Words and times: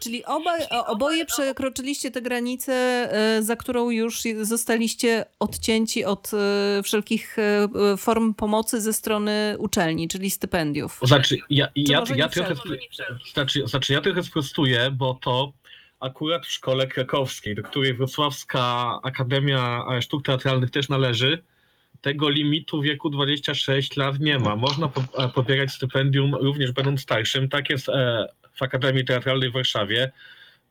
Czyli 0.00 0.24
obaj, 0.24 0.60
oboje 0.86 1.26
przekroczyliście 1.26 2.10
tę 2.10 2.22
granicę, 2.22 2.72
e, 2.72 3.42
za 3.42 3.56
którą 3.56 3.90
już 3.90 4.22
zostaliście 4.42 5.24
odcięci 5.38 6.04
od 6.04 6.30
e, 6.34 6.82
wszelkich 6.82 7.36
e, 7.38 7.96
form 7.96 8.34
pomocy 8.34 8.80
ze 8.80 8.92
strony 8.92 9.56
uczelni, 9.58 10.08
czyli 10.08 10.30
stypendiów. 10.30 11.00
Znaczy, 11.02 11.38
ja, 11.50 11.68
ja, 11.76 12.02
ja, 12.16 12.28
trochę, 12.28 12.54
znaczy, 13.32 13.66
znaczy, 13.66 13.92
ja 13.92 14.00
trochę 14.00 14.22
sprostuję, 14.22 14.90
bo 14.90 15.18
to 15.22 15.52
akurat 16.00 16.46
w 16.46 16.50
szkole 16.50 16.86
krakowskiej, 16.86 17.54
do 17.54 17.62
której 17.62 17.94
Wrocławska 17.94 18.98
Akademia 19.02 19.84
Sztuk 20.00 20.24
Teatralnych 20.24 20.70
też 20.70 20.88
należy, 20.88 21.42
tego 22.00 22.28
limitu 22.28 22.82
wieku 22.82 23.10
26 23.10 23.96
lat 23.96 24.20
nie 24.20 24.38
ma. 24.38 24.56
Można 24.56 24.88
po, 24.88 25.28
pobierać 25.28 25.70
stypendium 25.70 26.34
również 26.34 26.72
będąc 26.72 27.00
starszym. 27.00 27.48
Tak 27.48 27.70
jest 27.70 27.88
w 28.58 28.62
Akademii 28.62 29.04
Teatralnej 29.04 29.50
w 29.50 29.52
Warszawie. 29.52 30.12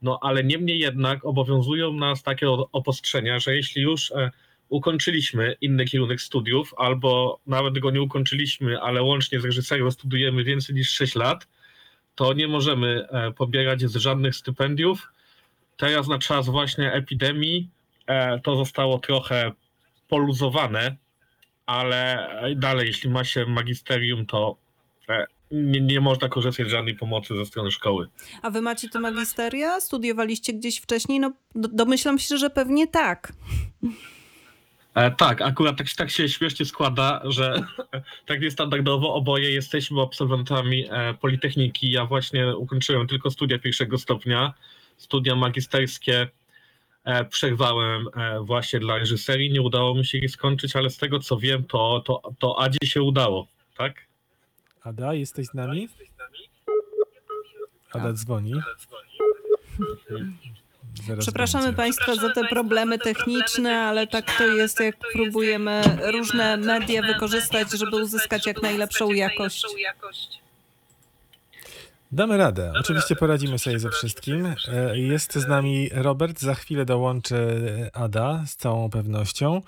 No 0.01 0.19
ale 0.21 0.43
niemniej 0.43 0.79
jednak 0.79 1.25
obowiązują 1.25 1.93
nas 1.93 2.23
takie 2.23 2.49
o- 2.49 2.69
obostrzenia, 2.71 3.39
że 3.39 3.55
jeśli 3.55 3.81
już 3.81 4.11
e, 4.11 4.31
ukończyliśmy 4.69 5.55
inny 5.61 5.85
kierunek 5.85 6.21
studiów, 6.21 6.73
albo 6.77 7.39
nawet 7.47 7.79
go 7.79 7.91
nie 7.91 8.01
ukończyliśmy, 8.01 8.81
ale 8.81 9.03
łącznie 9.03 9.39
z 9.39 9.45
reżyserią 9.45 9.91
studujemy 9.91 10.43
więcej 10.43 10.75
niż 10.75 10.89
6 10.89 11.15
lat, 11.15 11.47
to 12.15 12.33
nie 12.33 12.47
możemy 12.47 13.07
e, 13.09 13.31
pobierać 13.31 13.81
z 13.81 13.95
żadnych 13.95 14.35
stypendiów. 14.35 15.11
Teraz 15.77 16.07
na 16.07 16.19
czas 16.19 16.49
właśnie 16.49 16.93
epidemii 16.93 17.69
e, 18.07 18.39
to 18.39 18.55
zostało 18.55 18.99
trochę 18.99 19.51
poluzowane, 20.07 20.95
ale 21.65 22.27
dalej, 22.55 22.87
jeśli 22.87 23.09
ma 23.09 23.23
się 23.23 23.45
magisterium, 23.45 24.25
to 24.25 24.57
nie, 25.51 25.81
nie 25.81 26.01
można 26.01 26.29
korzystać 26.29 26.67
z 26.67 26.71
żadnej 26.71 26.95
pomocy 26.95 27.35
ze 27.37 27.45
strony 27.45 27.71
szkoły. 27.71 28.07
A 28.41 28.49
wy 28.49 28.61
macie 28.61 28.89
te 28.89 28.99
magisteria? 28.99 29.79
Studiowaliście 29.81 30.53
gdzieś 30.53 30.77
wcześniej? 30.77 31.19
No, 31.19 31.33
do- 31.55 31.67
domyślam 31.67 32.19
się, 32.19 32.37
że 32.37 32.49
pewnie 32.49 32.87
tak. 32.87 33.33
E, 34.95 35.11
tak, 35.11 35.41
akurat 35.41 35.77
tak, 35.77 35.87
tak 35.97 36.09
się 36.11 36.29
śmiesznie 36.29 36.65
składa, 36.65 37.21
że 37.25 37.63
tak 38.27 38.41
niestandardowo 38.41 39.13
oboje 39.13 39.51
jesteśmy 39.51 40.01
absolwentami 40.01 40.85
e, 40.89 41.13
Politechniki. 41.13 41.91
Ja 41.91 42.05
właśnie 42.05 42.55
ukończyłem 42.55 43.07
tylko 43.07 43.31
studia 43.31 43.59
pierwszego 43.59 43.97
stopnia. 43.97 44.53
Studia 44.97 45.35
magisterskie 45.35 46.27
e, 47.03 47.25
przerwałem 47.25 48.07
e, 48.15 48.39
właśnie 48.39 48.79
dla 48.79 48.97
reżyserii. 48.97 49.51
Nie 49.51 49.61
udało 49.61 49.95
mi 49.95 50.05
się 50.05 50.17
ich 50.17 50.31
skończyć, 50.31 50.75
ale 50.75 50.89
z 50.89 50.97
tego 50.97 51.19
co 51.19 51.37
wiem, 51.37 51.63
to, 51.63 52.03
to, 52.05 52.21
to 52.39 52.59
Adzie 52.59 52.79
się 52.83 53.01
udało, 53.01 53.47
tak? 53.77 54.06
Ada, 54.87 55.13
jesteś 55.13 55.47
z 55.47 55.53
nami? 55.53 55.89
Ada 57.91 58.13
dzwoni. 58.13 58.53
Zaraz 61.07 61.25
Przepraszamy 61.25 61.63
będzie. 61.63 61.77
Państwa 61.77 62.15
za 62.15 62.29
te 62.33 62.47
problemy 62.47 62.99
techniczne, 62.99 63.79
ale 63.79 64.07
tak 64.07 64.37
to 64.37 64.47
jest, 64.47 64.79
jak 64.79 64.95
próbujemy 65.13 65.81
różne 66.11 66.57
media 66.57 67.01
wykorzystać, 67.01 67.71
żeby 67.71 67.95
uzyskać 67.95 68.45
jak 68.45 68.61
najlepszą 68.61 69.11
jakość. 69.11 69.65
Damy 72.11 72.37
radę. 72.37 72.73
Oczywiście 72.79 73.15
poradzimy 73.15 73.59
sobie 73.59 73.79
ze 73.79 73.89
wszystkim. 73.89 74.45
E, 74.67 74.99
Jest 74.99 75.35
z 75.35 75.47
nami 75.47 75.89
Robert, 75.93 76.39
za 76.39 76.55
chwilę 76.55 76.85
dołączy 76.85 77.35
Ada 77.93 78.43
z 78.47 78.55
całą 78.55 78.89
pewnością. 78.89 79.61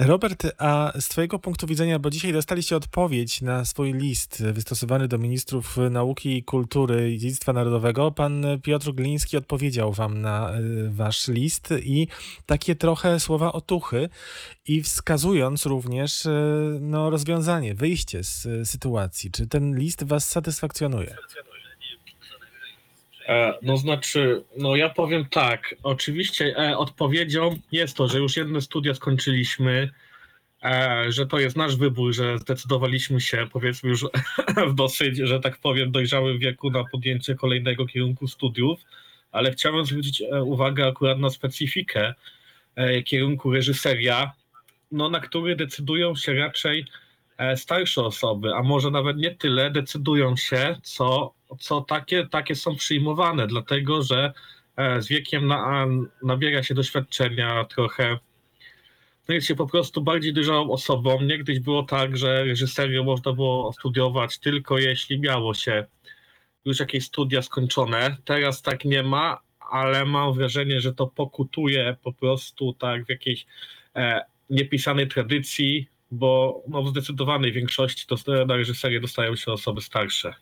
Robert, 0.00 0.46
a 0.58 0.92
z 1.00 1.08
Twojego 1.08 1.38
punktu 1.38 1.66
widzenia, 1.66 1.98
bo 1.98 2.10
dzisiaj 2.10 2.32
dostaliście 2.32 2.76
odpowiedź 2.76 3.42
na 3.42 3.64
swój 3.64 3.92
list 3.92 4.42
wystosowany 4.42 5.08
do 5.08 5.18
ministrów 5.18 5.76
nauki 5.90 6.36
i 6.36 6.42
kultury 6.42 7.12
i 7.12 7.18
dziedzictwa 7.18 7.52
narodowego, 7.52 8.10
pan 8.10 8.46
Piotr 8.62 8.92
Gliński 8.92 9.36
odpowiedział 9.36 9.92
Wam 9.92 10.20
na 10.20 10.50
e, 10.50 10.60
Wasz 10.90 11.28
list 11.28 11.74
i 11.82 12.08
takie 12.46 12.74
trochę 12.74 13.20
słowa 13.20 13.52
otuchy 13.52 14.08
i 14.66 14.82
wskazując 14.82 15.66
również 15.66 16.26
e, 16.26 16.30
no, 16.80 17.10
rozwiązanie, 17.10 17.74
wyjście 17.74 18.24
z 18.24 18.46
e, 18.46 18.64
sytuacji. 18.64 19.30
Czy 19.30 19.46
ten 19.46 19.78
list 19.78 20.04
Was 20.04 20.28
satysfakcjonuje? 20.28 21.10
E, 21.10 21.16
No 23.62 23.76
znaczy, 23.76 24.44
no 24.56 24.76
ja 24.76 24.88
powiem 24.88 25.26
tak, 25.30 25.74
oczywiście 25.82 26.54
e, 26.58 26.78
odpowiedzią 26.78 27.58
jest 27.72 27.96
to, 27.96 28.08
że 28.08 28.18
już 28.18 28.36
jedne 28.36 28.60
studia 28.60 28.94
skończyliśmy, 28.94 29.90
e, 30.64 31.04
że 31.08 31.26
to 31.26 31.38
jest 31.38 31.56
nasz 31.56 31.76
wybór, 31.76 32.14
że 32.14 32.38
zdecydowaliśmy 32.38 33.20
się 33.20 33.46
powiedzmy 33.52 33.90
już 33.90 34.04
w 34.70 34.74
dosyć, 34.74 35.16
że 35.16 35.40
tak 35.40 35.58
powiem, 35.58 35.92
dojrzałym 35.92 36.38
wieku 36.38 36.70
na 36.70 36.84
podjęcie 36.92 37.34
kolejnego 37.34 37.86
kierunku 37.86 38.28
studiów, 38.28 38.80
ale 39.32 39.52
chciałem 39.52 39.86
zwrócić 39.86 40.22
e, 40.22 40.42
uwagę 40.42 40.86
akurat 40.86 41.18
na 41.18 41.30
specyfikę 41.30 42.14
e, 42.76 43.02
kierunku 43.02 43.52
reżyseria, 43.52 44.32
no 44.92 45.10
na 45.10 45.20
który 45.20 45.56
decydują 45.56 46.14
się 46.14 46.34
raczej 46.34 46.84
e, 47.38 47.56
starsze 47.56 48.02
osoby, 48.02 48.54
a 48.54 48.62
może 48.62 48.90
nawet 48.90 49.16
nie 49.16 49.34
tyle 49.34 49.70
decydują 49.70 50.36
się, 50.36 50.76
co, 50.82 51.37
co 51.60 51.80
takie, 51.80 52.26
takie 52.26 52.54
są 52.54 52.76
przyjmowane, 52.76 53.46
dlatego 53.46 54.02
że 54.02 54.32
e, 54.76 55.02
z 55.02 55.08
wiekiem 55.08 55.46
na, 55.46 55.86
nabiera 56.22 56.62
się 56.62 56.74
doświadczenia 56.74 57.64
trochę. 57.64 58.18
No 59.28 59.34
jest 59.34 59.46
się 59.46 59.54
po 59.54 59.66
prostu 59.66 60.02
bardziej 60.02 60.32
dojrzałą 60.32 60.70
osobą. 60.70 61.22
Niegdyś 61.22 61.60
było 61.60 61.82
tak, 61.82 62.16
że 62.16 62.44
reżyserię 62.44 63.02
można 63.02 63.32
było 63.32 63.72
studiować 63.72 64.38
tylko 64.38 64.78
jeśli 64.78 65.20
miało 65.20 65.54
się 65.54 65.84
już 66.64 66.80
jakieś 66.80 67.04
studia 67.04 67.42
skończone. 67.42 68.16
Teraz 68.24 68.62
tak 68.62 68.84
nie 68.84 69.02
ma, 69.02 69.40
ale 69.70 70.04
mam 70.04 70.32
wrażenie, 70.32 70.80
że 70.80 70.94
to 70.94 71.06
pokutuje 71.06 71.96
po 72.02 72.12
prostu 72.12 72.72
tak 72.72 73.06
w 73.06 73.08
jakiejś 73.08 73.46
e, 73.96 74.24
niepisanej 74.50 75.08
tradycji, 75.08 75.88
bo 76.10 76.62
no, 76.68 76.82
w 76.82 76.88
zdecydowanej 76.88 77.52
większości 77.52 78.06
to 78.06 78.16
na 78.46 78.56
reżyserię 78.56 79.00
dostają 79.00 79.36
się 79.36 79.52
osoby 79.52 79.80
starsze. 79.80 80.34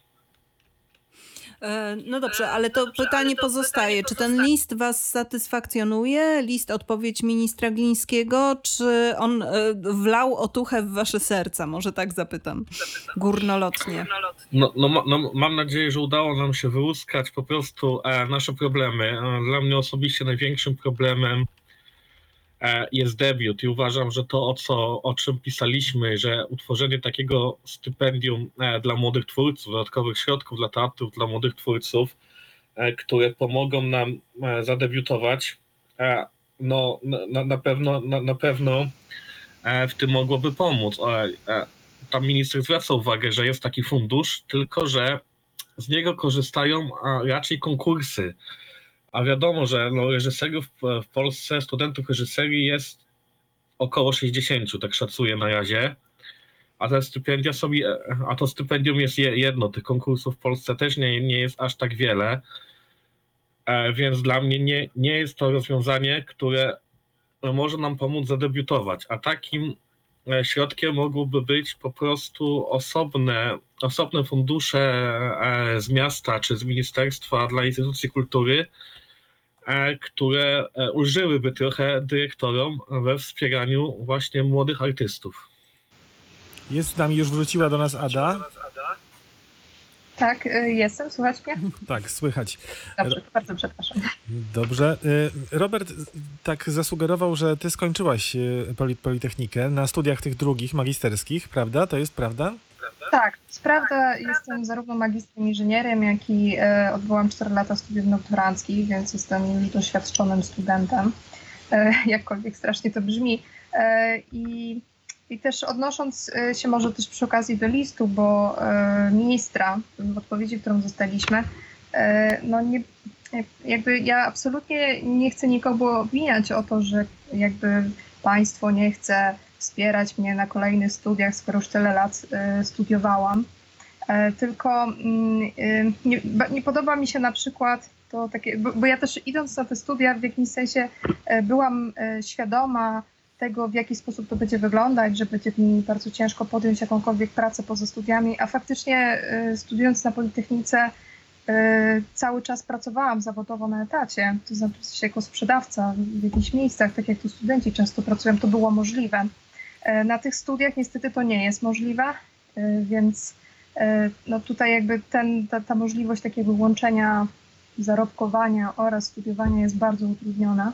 E, 1.62 1.96
No 2.06 2.20
dobrze, 2.20 2.50
ale 2.50 2.70
to 2.70 2.86
pytanie 2.98 3.36
pozostaje. 3.36 4.04
Czy 4.04 4.14
ten 4.14 4.42
list 4.44 4.76
was 4.76 5.10
satysfakcjonuje? 5.10 6.42
List, 6.42 6.70
odpowiedź 6.70 7.22
ministra 7.22 7.70
Glińskiego? 7.70 8.56
Czy 8.62 9.14
on 9.18 9.42
e, 9.42 9.46
wlał 9.74 10.34
otuchę 10.36 10.82
w 10.82 10.90
wasze 10.92 11.20
serca? 11.20 11.66
Może 11.66 11.92
tak 11.92 12.14
zapytam. 12.14 12.64
Górnolotnie. 13.16 14.06
No, 14.52 14.72
no, 14.76 15.04
no, 15.06 15.30
mam 15.34 15.56
nadzieję, 15.56 15.90
że 15.90 16.00
udało 16.00 16.36
nam 16.36 16.54
się 16.54 16.68
wyłuskać 16.68 17.30
po 17.30 17.42
prostu 17.42 18.00
e, 18.04 18.26
nasze 18.26 18.52
problemy. 18.52 19.04
E, 19.04 19.44
Dla 19.50 19.60
mnie 19.60 19.78
osobiście 19.78 20.24
największym 20.24 20.76
problemem 20.76 21.40
e, 21.40 21.46
jest 22.92 23.16
debiut 23.16 23.62
i 23.62 23.68
uważam, 23.68 24.10
że 24.10 24.24
to, 24.24 24.48
o, 24.48 24.54
co, 24.54 25.02
o 25.02 25.14
czym 25.14 25.38
pisaliśmy, 25.38 26.18
że 26.18 26.46
utworzenie 26.46 26.98
takiego 26.98 27.58
stypendium 27.64 28.50
e, 28.60 28.80
dla 28.80 28.94
młodych 28.94 29.26
twórców, 29.26 29.72
dodatkowych 29.72 30.18
środków 30.18 30.58
dla 30.58 30.68
teatrów, 30.68 31.14
dla 31.14 31.26
młodych 31.26 31.54
twórców, 31.54 32.16
e, 32.74 32.92
które 32.92 33.30
pomogą 33.30 33.82
nam 33.82 34.20
e, 34.42 34.64
zadebiutować, 34.64 35.58
e, 35.98 36.26
no, 36.60 37.00
na, 37.28 37.44
na 37.44 37.58
pewno, 37.58 38.00
na, 38.00 38.20
na 38.20 38.34
pewno 38.34 38.86
e, 39.62 39.88
w 39.88 39.94
tym 39.94 40.10
mogłoby 40.10 40.52
pomóc. 40.52 40.98
E, 41.00 41.28
e, 41.48 41.66
tam 42.10 42.26
minister 42.26 42.62
zwraca 42.62 42.94
uwagę, 42.94 43.32
że 43.32 43.46
jest 43.46 43.62
taki 43.62 43.82
fundusz, 43.82 44.42
tylko 44.48 44.86
że 44.86 45.20
z 45.76 45.88
niego 45.88 46.14
korzystają 46.14 46.88
raczej 47.24 47.58
konkursy. 47.58 48.34
A 49.16 49.24
wiadomo, 49.24 49.66
że 49.66 49.90
no, 49.94 50.10
reżyserów 50.10 50.66
w- 51.02 51.06
Polsce, 51.08 51.60
studentów 51.60 52.08
reżyserii 52.08 52.64
jest 52.66 53.04
około 53.78 54.12
60, 54.12 54.70
tak 54.80 54.94
szacuję 54.94 55.36
na 55.36 55.48
razie. 55.48 55.96
A 56.78 56.88
te 56.88 57.02
stypendia 57.02 57.52
są, 57.52 57.70
a 58.28 58.34
to 58.36 58.46
stypendium 58.46 59.00
jest 59.00 59.18
je- 59.18 59.36
jedno, 59.36 59.68
tych 59.68 59.82
konkursów 59.82 60.34
w 60.34 60.38
Polsce 60.38 60.76
też 60.76 60.96
nie, 60.96 61.20
nie 61.20 61.38
jest 61.38 61.60
aż 61.60 61.76
tak 61.76 61.94
wiele. 61.94 62.40
E, 63.66 63.92
Więc 63.92 64.22
dla 64.22 64.40
mnie 64.40 64.58
nie, 64.58 64.88
nie 64.96 65.18
jest 65.18 65.38
to 65.38 65.50
rozwiązanie, 65.50 66.24
które 66.28 66.76
może 67.42 67.76
nam 67.78 67.96
pomóc 67.96 68.26
zadebiutować. 68.28 69.04
A 69.08 69.18
takim 69.18 69.74
e, 70.28 70.44
środkiem 70.44 70.94
mogłyby 70.94 71.42
być 71.42 71.74
po 71.74 71.92
prostu 71.92 72.66
osobne, 72.70 73.58
osobne 73.82 74.24
fundusze 74.24 74.80
e, 75.40 75.80
z 75.80 75.88
miasta 75.88 76.40
czy 76.40 76.56
z 76.56 76.64
ministerstwa 76.64 77.46
dla 77.46 77.64
instytucji 77.66 78.10
kultury, 78.10 78.66
które 80.00 80.64
e, 80.74 80.92
ulżyłyby 80.92 81.52
trochę 81.52 82.00
dyrektorom 82.00 82.78
we 83.02 83.18
wspieraniu 83.18 83.96
właśnie 84.04 84.42
młodych 84.42 84.82
artystów. 84.82 85.48
Jest 86.70 86.88
z 86.88 86.96
nami, 86.96 87.16
już 87.16 87.30
wróciła 87.30 87.70
do 87.70 87.78
nas 87.78 87.94
Ada. 87.94 88.40
Tak, 90.16 90.46
y, 90.46 90.50
jestem, 90.72 91.10
słuchać 91.10 91.36
mnie? 91.46 91.56
Tak, 91.88 92.10
słychać. 92.10 92.58
Dobrze, 92.98 93.22
bardzo 93.34 93.54
przepraszam. 93.54 94.02
Dobrze. 94.54 94.98
Robert 95.52 95.92
tak 96.42 96.70
zasugerował, 96.70 97.36
że 97.36 97.56
ty 97.56 97.70
skończyłaś 97.70 98.36
poli- 98.76 98.96
Politechnikę 98.96 99.70
na 99.70 99.86
studiach 99.86 100.20
tych 100.22 100.34
drugich, 100.34 100.74
magisterskich, 100.74 101.48
prawda? 101.48 101.86
To 101.86 101.98
jest 101.98 102.14
prawda? 102.14 102.54
Tak, 103.10 103.38
co 103.48 103.60
prawda 103.62 104.16
jestem 104.16 104.64
zarówno 104.64 104.94
magistrem 104.94 105.48
inżynierem, 105.48 106.02
jak 106.02 106.30
i 106.30 106.56
e, 106.58 106.90
odbyłam 106.94 107.28
4 107.28 107.50
lata 107.50 107.76
studiów 107.76 108.10
doktoranckich, 108.10 108.86
więc 108.86 109.12
jestem 109.12 109.60
już 109.60 109.68
doświadczonym 109.70 110.42
studentem, 110.42 111.12
e, 111.72 111.92
jakkolwiek 112.06 112.56
strasznie 112.56 112.90
to 112.90 113.00
brzmi. 113.00 113.42
E, 113.72 114.18
i, 114.32 114.80
I 115.30 115.38
też 115.38 115.64
odnosząc 115.64 116.30
e, 116.36 116.54
się 116.54 116.68
może 116.68 116.92
też 116.92 117.08
przy 117.08 117.24
okazji 117.24 117.56
do 117.58 117.66
listu, 117.66 118.08
bo 118.08 118.56
e, 118.62 119.10
ministra 119.12 119.78
w 119.98 120.18
odpowiedzi, 120.18 120.60
którą 120.60 120.80
dostaliśmy, 120.80 121.44
e, 121.94 122.40
no 122.42 122.60
nie, 122.62 122.82
jak- 123.32 123.46
jakby 123.64 123.98
ja 123.98 124.18
absolutnie 124.26 125.02
nie 125.02 125.30
chcę 125.30 125.48
nikogo 125.48 126.00
obwiniać 126.00 126.52
o 126.52 126.62
to, 126.62 126.82
że 126.82 127.04
jakby 127.32 127.90
państwo 128.22 128.70
nie 128.70 128.90
chce 128.92 129.34
wspierać 129.58 130.18
mnie 130.18 130.34
na 130.34 130.46
kolejnych 130.46 130.92
studiach, 130.92 131.34
skoro 131.34 131.58
już 131.58 131.68
tyle 131.68 131.94
lat 131.94 132.26
e, 132.32 132.64
studiowałam. 132.64 133.44
E, 134.08 134.32
Tylko 134.32 134.84
mm, 134.84 135.50
e, 135.58 135.84
nie, 136.04 136.20
nie 136.50 136.62
podoba 136.62 136.96
mi 136.96 137.06
się 137.06 137.18
na 137.18 137.32
przykład 137.32 137.90
to 138.10 138.28
takie, 138.28 138.58
bo, 138.58 138.72
bo 138.72 138.86
ja 138.86 138.96
też 138.96 139.20
idąc 139.26 139.56
na 139.56 139.64
te 139.64 139.76
studia 139.76 140.14
w 140.14 140.22
jakimś 140.22 140.48
sensie 140.48 140.88
e, 141.26 141.42
byłam 141.42 141.92
e, 141.96 142.22
świadoma 142.22 143.02
tego, 143.38 143.68
w 143.68 143.74
jaki 143.74 143.94
sposób 143.94 144.28
to 144.28 144.36
będzie 144.36 144.58
wyglądać, 144.58 145.18
że 145.18 145.26
będzie 145.26 145.52
mi 145.58 145.82
bardzo 145.82 146.10
ciężko 146.10 146.44
podjąć 146.44 146.80
jakąkolwiek 146.80 147.30
pracę 147.30 147.62
poza 147.62 147.86
studiami, 147.86 148.40
a 148.40 148.46
faktycznie 148.46 149.22
studiując 149.56 150.04
na 150.04 150.12
Politechnice 150.12 150.90
cały 152.14 152.42
czas 152.42 152.62
pracowałam 152.62 153.20
zawodowo 153.20 153.68
na 153.68 153.82
etacie, 153.82 154.36
to 154.48 154.54
znaczy 154.54 154.74
jako 155.02 155.20
sprzedawca 155.20 155.94
w 155.98 156.24
jakichś 156.24 156.52
miejscach, 156.52 156.92
tak 156.92 157.08
jak 157.08 157.18
tu 157.18 157.28
studenci 157.28 157.72
często 157.72 158.02
pracują, 158.02 158.38
to 158.38 158.48
było 158.48 158.70
możliwe. 158.70 159.24
E, 159.86 160.04
Na 160.04 160.18
tych 160.18 160.34
studiach 160.34 160.76
niestety 160.76 161.10
to 161.10 161.22
nie 161.22 161.44
jest 161.44 161.62
możliwe, 161.62 162.02
e, 162.02 162.82
więc 162.82 163.34
e, 163.76 164.10
no 164.26 164.40
tutaj 164.40 164.72
jakby 164.72 165.00
ten, 165.10 165.46
ta, 165.48 165.60
ta 165.60 165.74
możliwość 165.74 166.22
takiego 166.22 166.52
łączenia 166.52 167.26
zarobkowania 167.78 168.72
oraz 168.76 169.04
studiowania 169.04 169.62
jest 169.62 169.76
bardzo 169.76 170.06
utrudniona. 170.06 170.72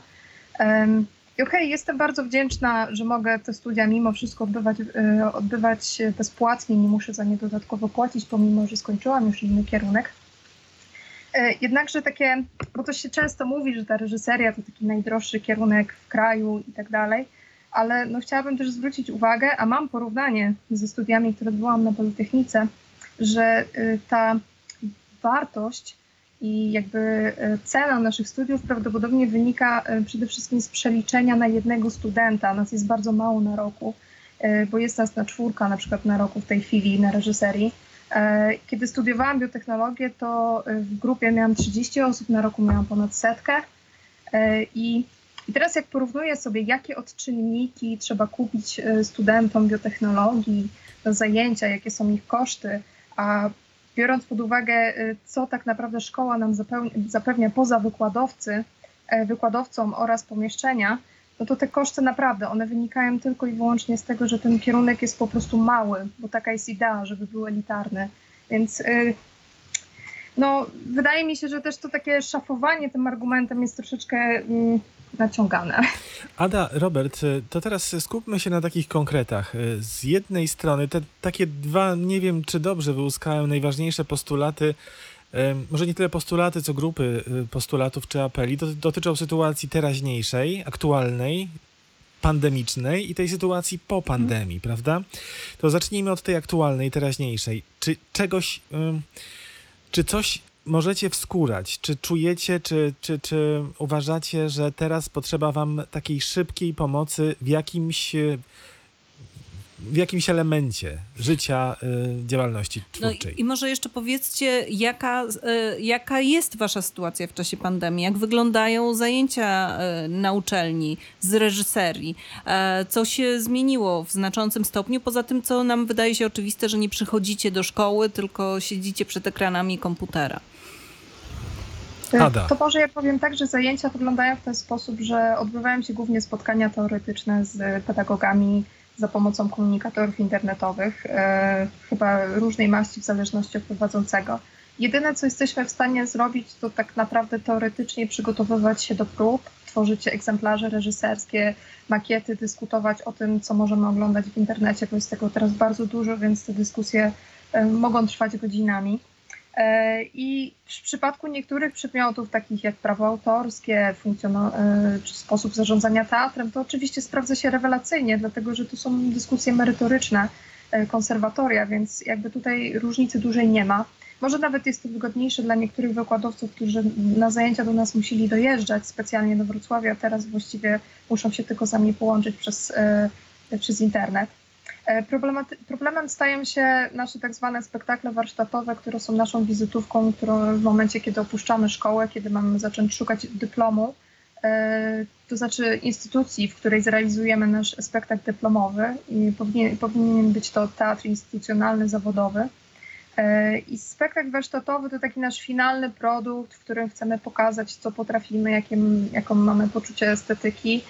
I 1.39 1.43
okej, 1.43 1.71
jestem 1.71 1.99
bardzo 1.99 2.25
wdzięczna, 2.25 2.89
że 2.91 3.05
mogę 3.05 3.39
te 3.39 3.53
studia 3.53 3.87
mimo 3.87 4.13
wszystko 4.13 4.45
odbywać, 4.45 4.77
odbywać 5.33 5.99
bezpłatnie, 6.19 6.77
nie 6.77 6.89
muszę 6.89 7.15
za 7.15 7.25
nie 7.25 7.37
dodatkowo 7.37 7.89
płacić, 7.89 8.25
pomimo 8.25 8.67
że 8.67 8.77
skończyłam 8.77 9.27
już 9.27 9.43
inny 9.43 9.65
kierunek. 9.65 10.13
Jednakże 11.61 12.03
takie, 12.03 12.43
bo 12.75 12.85
to 12.85 12.93
się 12.93 13.11
często 13.11 13.47
mówi, 13.47 13.75
że 13.75 13.85
ta 13.85 13.97
reżyseria 13.97 14.53
to 14.53 14.63
taki 14.63 14.87
najdroższy 14.87 15.41
kierunek 15.41 15.93
w 15.93 16.09
kraju 16.09 16.63
i 16.69 16.73
tak 16.73 16.91
dalej, 16.91 17.27
ale 17.73 18.07
no 18.07 18.21
chciałabym 18.21 18.59
też 18.59 18.71
zwrócić 18.71 19.11
uwagę, 19.11 19.57
a 19.57 19.67
mam 19.67 19.89
porównanie 19.89 20.55
ze 20.71 20.89
studiami, 20.89 21.35
które 21.35 21.53
byłam 21.53 21.85
na 21.85 21.93
Politechnice, 21.93 22.67
że 23.19 23.65
y, 23.79 23.99
ta 24.09 24.37
wartość 25.23 25.97
i 26.41 26.73
jakby 26.73 26.99
y, 26.99 27.59
cena 27.65 28.01
naszych 28.01 28.29
studiów 28.29 28.63
prawdopodobnie 28.63 29.27
wynika 29.27 29.83
y, 30.01 30.05
przede 30.05 30.27
wszystkim 30.27 30.61
z 30.61 30.69
przeliczenia 30.69 31.37
na 31.37 31.47
jednego 31.47 31.91
studenta. 31.91 32.55
Nas 32.55 32.73
jest 32.73 32.87
bardzo 32.87 33.13
mało 33.13 33.41
na 33.41 33.57
roku, 33.57 33.95
bo 34.71 34.79
jest 34.79 34.99
nas 34.99 35.17
na 35.17 35.25
czwórka 35.25 35.69
na 35.69 35.77
przykład 35.77 36.05
na 36.05 36.19
roku 36.19 36.41
w 36.41 36.45
tej 36.47 36.61
chwili 36.61 37.01
na 37.01 37.11
reżyserii. 37.11 37.73
E, 38.15 38.51
Kiedy 38.67 38.87
studiowałam 38.87 39.39
biotechnologię, 39.39 40.11
to 40.11 40.65
w 40.67 40.99
grupie 40.99 41.33
miałam 41.33 41.55
30 41.55 42.01
osób, 42.01 42.29
na 42.29 42.43
roku 42.43 42.63
miałam 42.63 42.87
ponad 42.87 43.15
setkę. 43.15 43.53
E, 44.33 44.63
I 44.63 45.07
i 45.49 45.53
teraz 45.53 45.77
jak 45.77 45.87
porównuję 45.87 46.37
sobie, 46.37 46.61
jakie 46.61 46.97
odczynniki 46.97 47.99
trzeba 47.99 48.27
kupić 48.27 48.81
e, 48.81 49.05
studentom 49.05 49.69
biotechnologii 49.69 50.69
do 51.05 51.15
zajęcia, 51.15 51.67
jakie 51.67 51.91
są 51.91 52.11
ich 52.11 52.27
koszty, 52.27 52.81
a 53.17 53.51
biorąc 53.97 54.25
pod 54.25 54.41
uwagę, 54.41 54.75
e, 54.75 54.95
co 55.25 55.47
tak 55.47 55.67
naprawdę 55.67 56.01
szkoła 56.01 56.39
nam 56.39 56.55
zapewnia 57.09 57.51
poza 57.51 57.79
wykładowcy, 57.79 58.65
e, 59.09 59.27
wykładowcom 59.27 59.95
oraz 59.95 60.23
pomieszczenia, 60.23 60.99
no 61.41 61.47
to 61.47 61.57
te 61.57 61.69
koszty 61.69 62.03
naprawdę, 62.03 62.49
one 62.49 62.67
wynikają 62.67 63.21
tylko 63.21 63.47
i 63.47 63.53
wyłącznie 63.53 63.99
z 63.99 64.03
tego, 64.03 64.29
że 64.29 64.39
ten 64.39 64.61
kierunek 64.61 65.03
jest 65.03 65.19
po 65.19 65.27
prostu 65.27 65.59
mały, 65.59 66.07
bo 66.19 66.29
taka 66.29 66.53
jest 66.53 66.69
idea, 66.69 67.07
żeby 67.07 67.27
był 67.27 67.47
elitarny. 67.47 68.09
Więc 68.51 68.83
no, 70.37 70.67
wydaje 70.87 71.25
mi 71.25 71.37
się, 71.37 71.49
że 71.49 71.61
też 71.61 71.77
to 71.77 71.89
takie 71.89 72.23
szafowanie 72.23 72.91
tym 72.91 73.07
argumentem 73.07 73.63
jest 73.63 73.77
troszeczkę 73.77 74.17
mm, 74.17 74.81
naciągane. 75.19 75.81
Ada, 76.37 76.69
Robert, 76.73 77.23
y, 77.23 77.43
to 77.51 77.61
teraz 77.61 77.97
skupmy 78.03 78.41
się 78.41 78.51
na 78.51 78.61
takich 78.61 78.89
konkretach. 78.89 79.55
Y, 79.55 79.83
Z 79.83 80.05
jednej 80.05 80.49
strony 80.49 80.89
te 80.89 81.01
takie 81.21 81.47
dwa, 81.47 81.95
nie 81.95 82.21
wiem 82.21 82.45
czy 82.45 82.61
dobrze 82.61 82.93
wyłuskałem, 82.93 83.49
najważniejsze 83.49 84.05
postulaty, 84.05 84.75
może 85.71 85.87
nie 85.87 85.95
tyle 85.95 86.09
postulaty, 86.09 86.63
co 86.63 86.75
grupy 86.75 87.25
y, 87.43 87.47
postulatów 87.47 88.09
czy 88.09 88.23
apeli, 88.23 88.57
dotyczą 88.57 89.17
sytuacji 89.17 89.69
teraźniejszej, 89.69 90.63
aktualnej, 90.67 91.49
pandemicznej 92.21 93.11
i 93.11 93.15
tej 93.15 93.29
sytuacji 93.29 93.79
po 93.79 94.03
pandemii, 94.03 94.61
prawda? 94.61 95.01
To 95.59 95.71
zacznijmy 95.71 96.11
od 96.11 96.23
tej 96.23 96.37
aktualnej, 96.37 96.91
teraźniejszej. 96.91 97.63
Czy 97.81 97.97
czegoś, 98.13 98.61
czy 99.91 100.05
coś 100.05 100.39
możecie 100.65 101.11
wskórać? 101.11 101.81
Czy 101.81 101.97
czujecie, 101.97 102.61
czy, 102.61 102.95
czy, 103.01 103.19
czy 103.19 103.63
uważacie, 103.79 104.49
że 104.49 104.73
teraz 104.73 105.09
potrzeba 105.09 105.53
wam 105.53 105.83
takiej 105.91 106.21
szybkiej 106.21 106.75
pomocy 106.75 107.37
w 107.41 107.49
jakimś, 107.49 108.15
y, 108.15 108.39
w 109.79 109.97
jakimś 109.97 110.31
elemencie 110.31 110.99
życia, 111.19 111.77
y, 112.23 112.27
działalności 112.27 112.83
No 113.01 113.09
twórczej? 113.09 113.35
i, 113.37 113.41
i 113.41 113.45
może 113.45 113.69
jeszcze 113.69 113.89
powiedzcie, 113.89 114.67
jaka, 114.69 115.25
e, 115.43 115.81
jaka 115.81 116.21
jest 116.21 116.57
wasza 116.57 116.83
sytuacja 116.83 117.27
w 117.27 117.35
czasie 117.35 117.57
pandemii? 117.57 118.05
Jak 118.05 118.19
wyglądają 118.19 118.95
zajęcia 118.95 119.79
e, 119.79 120.09
na 120.09 120.33
uczelni 120.33 120.97
z 121.21 121.35
reżyserii? 121.35 122.17
E, 122.47 122.87
Co 122.89 123.05
się 123.05 123.41
zmieniło 123.41 124.05
w 124.05 124.13
znaczącym 124.13 124.65
stopniu? 124.65 125.01
Poza 125.01 125.23
tym, 125.23 125.43
co 125.43 125.65
nam 125.65 125.87
wydaje 125.87 126.15
się 126.15 126.27
oczywiste, 126.27 126.69
że 126.69 126.79
nie 126.79 126.89
przychodzicie 126.89 127.51
do 127.51 127.63
szkoły, 127.63 128.11
tylko 128.11 128.61
siedzicie 128.61 129.05
przed 129.05 129.27
ekranami 129.27 129.79
komputera. 129.79 130.41
Ada. 132.21 132.47
To 132.49 132.55
może 132.61 132.81
ja 132.81 132.89
powiem 132.89 133.19
tak, 133.19 133.37
że 133.37 133.47
zajęcia 133.47 133.89
wyglądają 133.89 134.37
w 134.37 134.41
ten 134.41 134.55
sposób, 134.55 135.01
że 135.01 135.39
odbywają 135.39 135.83
się 135.83 135.95
głównie 135.95 136.21
spotkania 136.21 136.71
teoretyczne 136.71 137.45
z 137.45 137.85
pedagogami 137.85 138.65
za 138.97 139.09
pomocą 139.09 139.49
komunikatorów 139.49 140.21
internetowych, 140.21 141.07
e, 141.07 141.67
chyba 141.91 142.25
różnej 142.25 142.69
maści 142.69 143.01
w 143.01 143.05
zależności 143.05 143.59
od 143.59 143.65
prowadzącego. 143.65 144.39
Jedyne, 144.79 145.15
co 145.15 145.27
jesteśmy 145.27 145.65
w 145.65 145.71
stanie 145.71 146.07
zrobić, 146.07 146.55
to 146.55 146.71
tak 146.71 146.97
naprawdę 146.97 147.39
teoretycznie 147.39 148.07
przygotowywać 148.07 148.85
się 148.85 148.95
do 148.95 149.07
prób, 149.07 149.51
tworzyć 149.67 150.09
egzemplarze 150.09 150.69
reżyserskie, 150.69 151.55
makiety, 151.89 152.37
dyskutować 152.37 153.03
o 153.03 153.13
tym, 153.13 153.41
co 153.41 153.55
możemy 153.55 153.89
oglądać 153.89 154.25
w 154.27 154.37
internecie, 154.37 154.87
bo 154.91 154.97
jest 154.97 155.11
tego 155.11 155.31
teraz 155.31 155.53
bardzo 155.53 155.87
dużo, 155.87 156.19
więc 156.19 156.45
te 156.45 156.53
dyskusje 156.53 157.13
e, 157.53 157.65
mogą 157.65 158.07
trwać 158.07 158.37
godzinami. 158.37 159.01
E, 159.57 160.03
I 160.03 160.55
w 160.65 160.83
przypadku 160.83 161.27
niektórych 161.27 161.73
przedmiotów, 161.73 162.31
takich 162.31 162.65
jak 162.65 162.77
prawo 162.77 163.07
autorskie, 163.07 163.95
e, 164.05 164.99
czy 165.05 165.15
sposób 165.15 165.55
zarządzania 165.55 166.05
teatrem, 166.05 166.51
to 166.51 166.61
oczywiście 166.61 167.03
sprawdza 167.03 167.35
się 167.35 167.51
rewelacyjnie, 167.51 168.19
dlatego 168.19 168.55
że 168.55 168.65
to 168.65 168.77
są 168.77 169.11
dyskusje 169.11 169.53
merytoryczne, 169.53 170.29
e, 170.71 170.87
konserwatoria, 170.87 171.67
więc 171.67 172.01
jakby 172.07 172.31
tutaj 172.31 172.79
różnicy 172.79 173.19
dużej 173.19 173.49
nie 173.49 173.65
ma. 173.65 173.85
Może 174.21 174.39
nawet 174.39 174.67
jest 174.67 174.83
to 174.83 174.89
wygodniejsze 174.89 175.43
dla 175.43 175.55
niektórych 175.55 175.95
wykładowców, 175.95 176.51
którzy 176.51 176.83
na 177.17 177.31
zajęcia 177.31 177.65
do 177.65 177.73
nas 177.73 177.95
musieli 177.95 178.29
dojeżdżać 178.29 178.87
specjalnie 178.87 179.37
do 179.37 179.45
Wrocławia, 179.45 179.95
teraz 179.95 180.27
właściwie 180.27 180.81
muszą 181.11 181.31
się 181.31 181.45
tylko 181.45 181.67
z 181.67 181.73
nami 181.73 181.95
połączyć 181.95 182.37
przez, 182.37 182.73
przez 183.61 183.81
internet. 183.81 184.31
E, 184.87 185.03
Problemem 185.69 186.09
stają 186.09 186.45
się 186.45 186.89
nasze 186.95 187.19
tak 187.19 187.35
zwane 187.35 187.63
spektakle 187.63 188.13
warsztatowe, 188.13 188.77
które 188.77 189.01
są 189.01 189.13
naszą 189.13 189.45
wizytówką, 189.45 190.13
którą 190.13 190.57
w 190.57 190.63
momencie, 190.63 191.01
kiedy 191.01 191.21
opuszczamy 191.21 191.69
szkołę, 191.69 192.09
kiedy 192.09 192.31
mamy 192.31 192.59
zacząć 192.59 192.95
szukać 192.95 193.27
dyplomu, 193.27 193.95
e, 194.45 195.05
to 195.29 195.37
znaczy 195.37 195.77
instytucji, 195.83 196.49
w 196.49 196.55
której 196.55 196.83
zrealizujemy 196.83 197.47
nasz 197.47 197.77
spektakl 197.81 198.25
dyplomowy 198.27 198.97
i 199.09 199.33
powinien, 199.39 199.77
powinien 199.77 200.33
być 200.33 200.51
to 200.51 200.69
teatr 200.69 201.07
instytucjonalny, 201.07 201.89
zawodowy. 201.89 202.49
E, 203.17 203.59
I 203.59 203.79
spektakl 203.79 204.31
warsztatowy 204.31 204.91
to 204.91 204.99
taki 204.99 205.21
nasz 205.21 205.41
finalny 205.41 205.91
produkt, 205.91 206.55
w 206.55 206.61
którym 206.61 206.91
chcemy 206.91 207.19
pokazać, 207.19 207.77
co 207.77 207.93
potrafimy, 207.93 208.51
jakim, 208.51 209.09
jaką 209.13 209.35
mamy 209.35 209.69
poczucie 209.69 210.11
estetyki. 210.11 210.85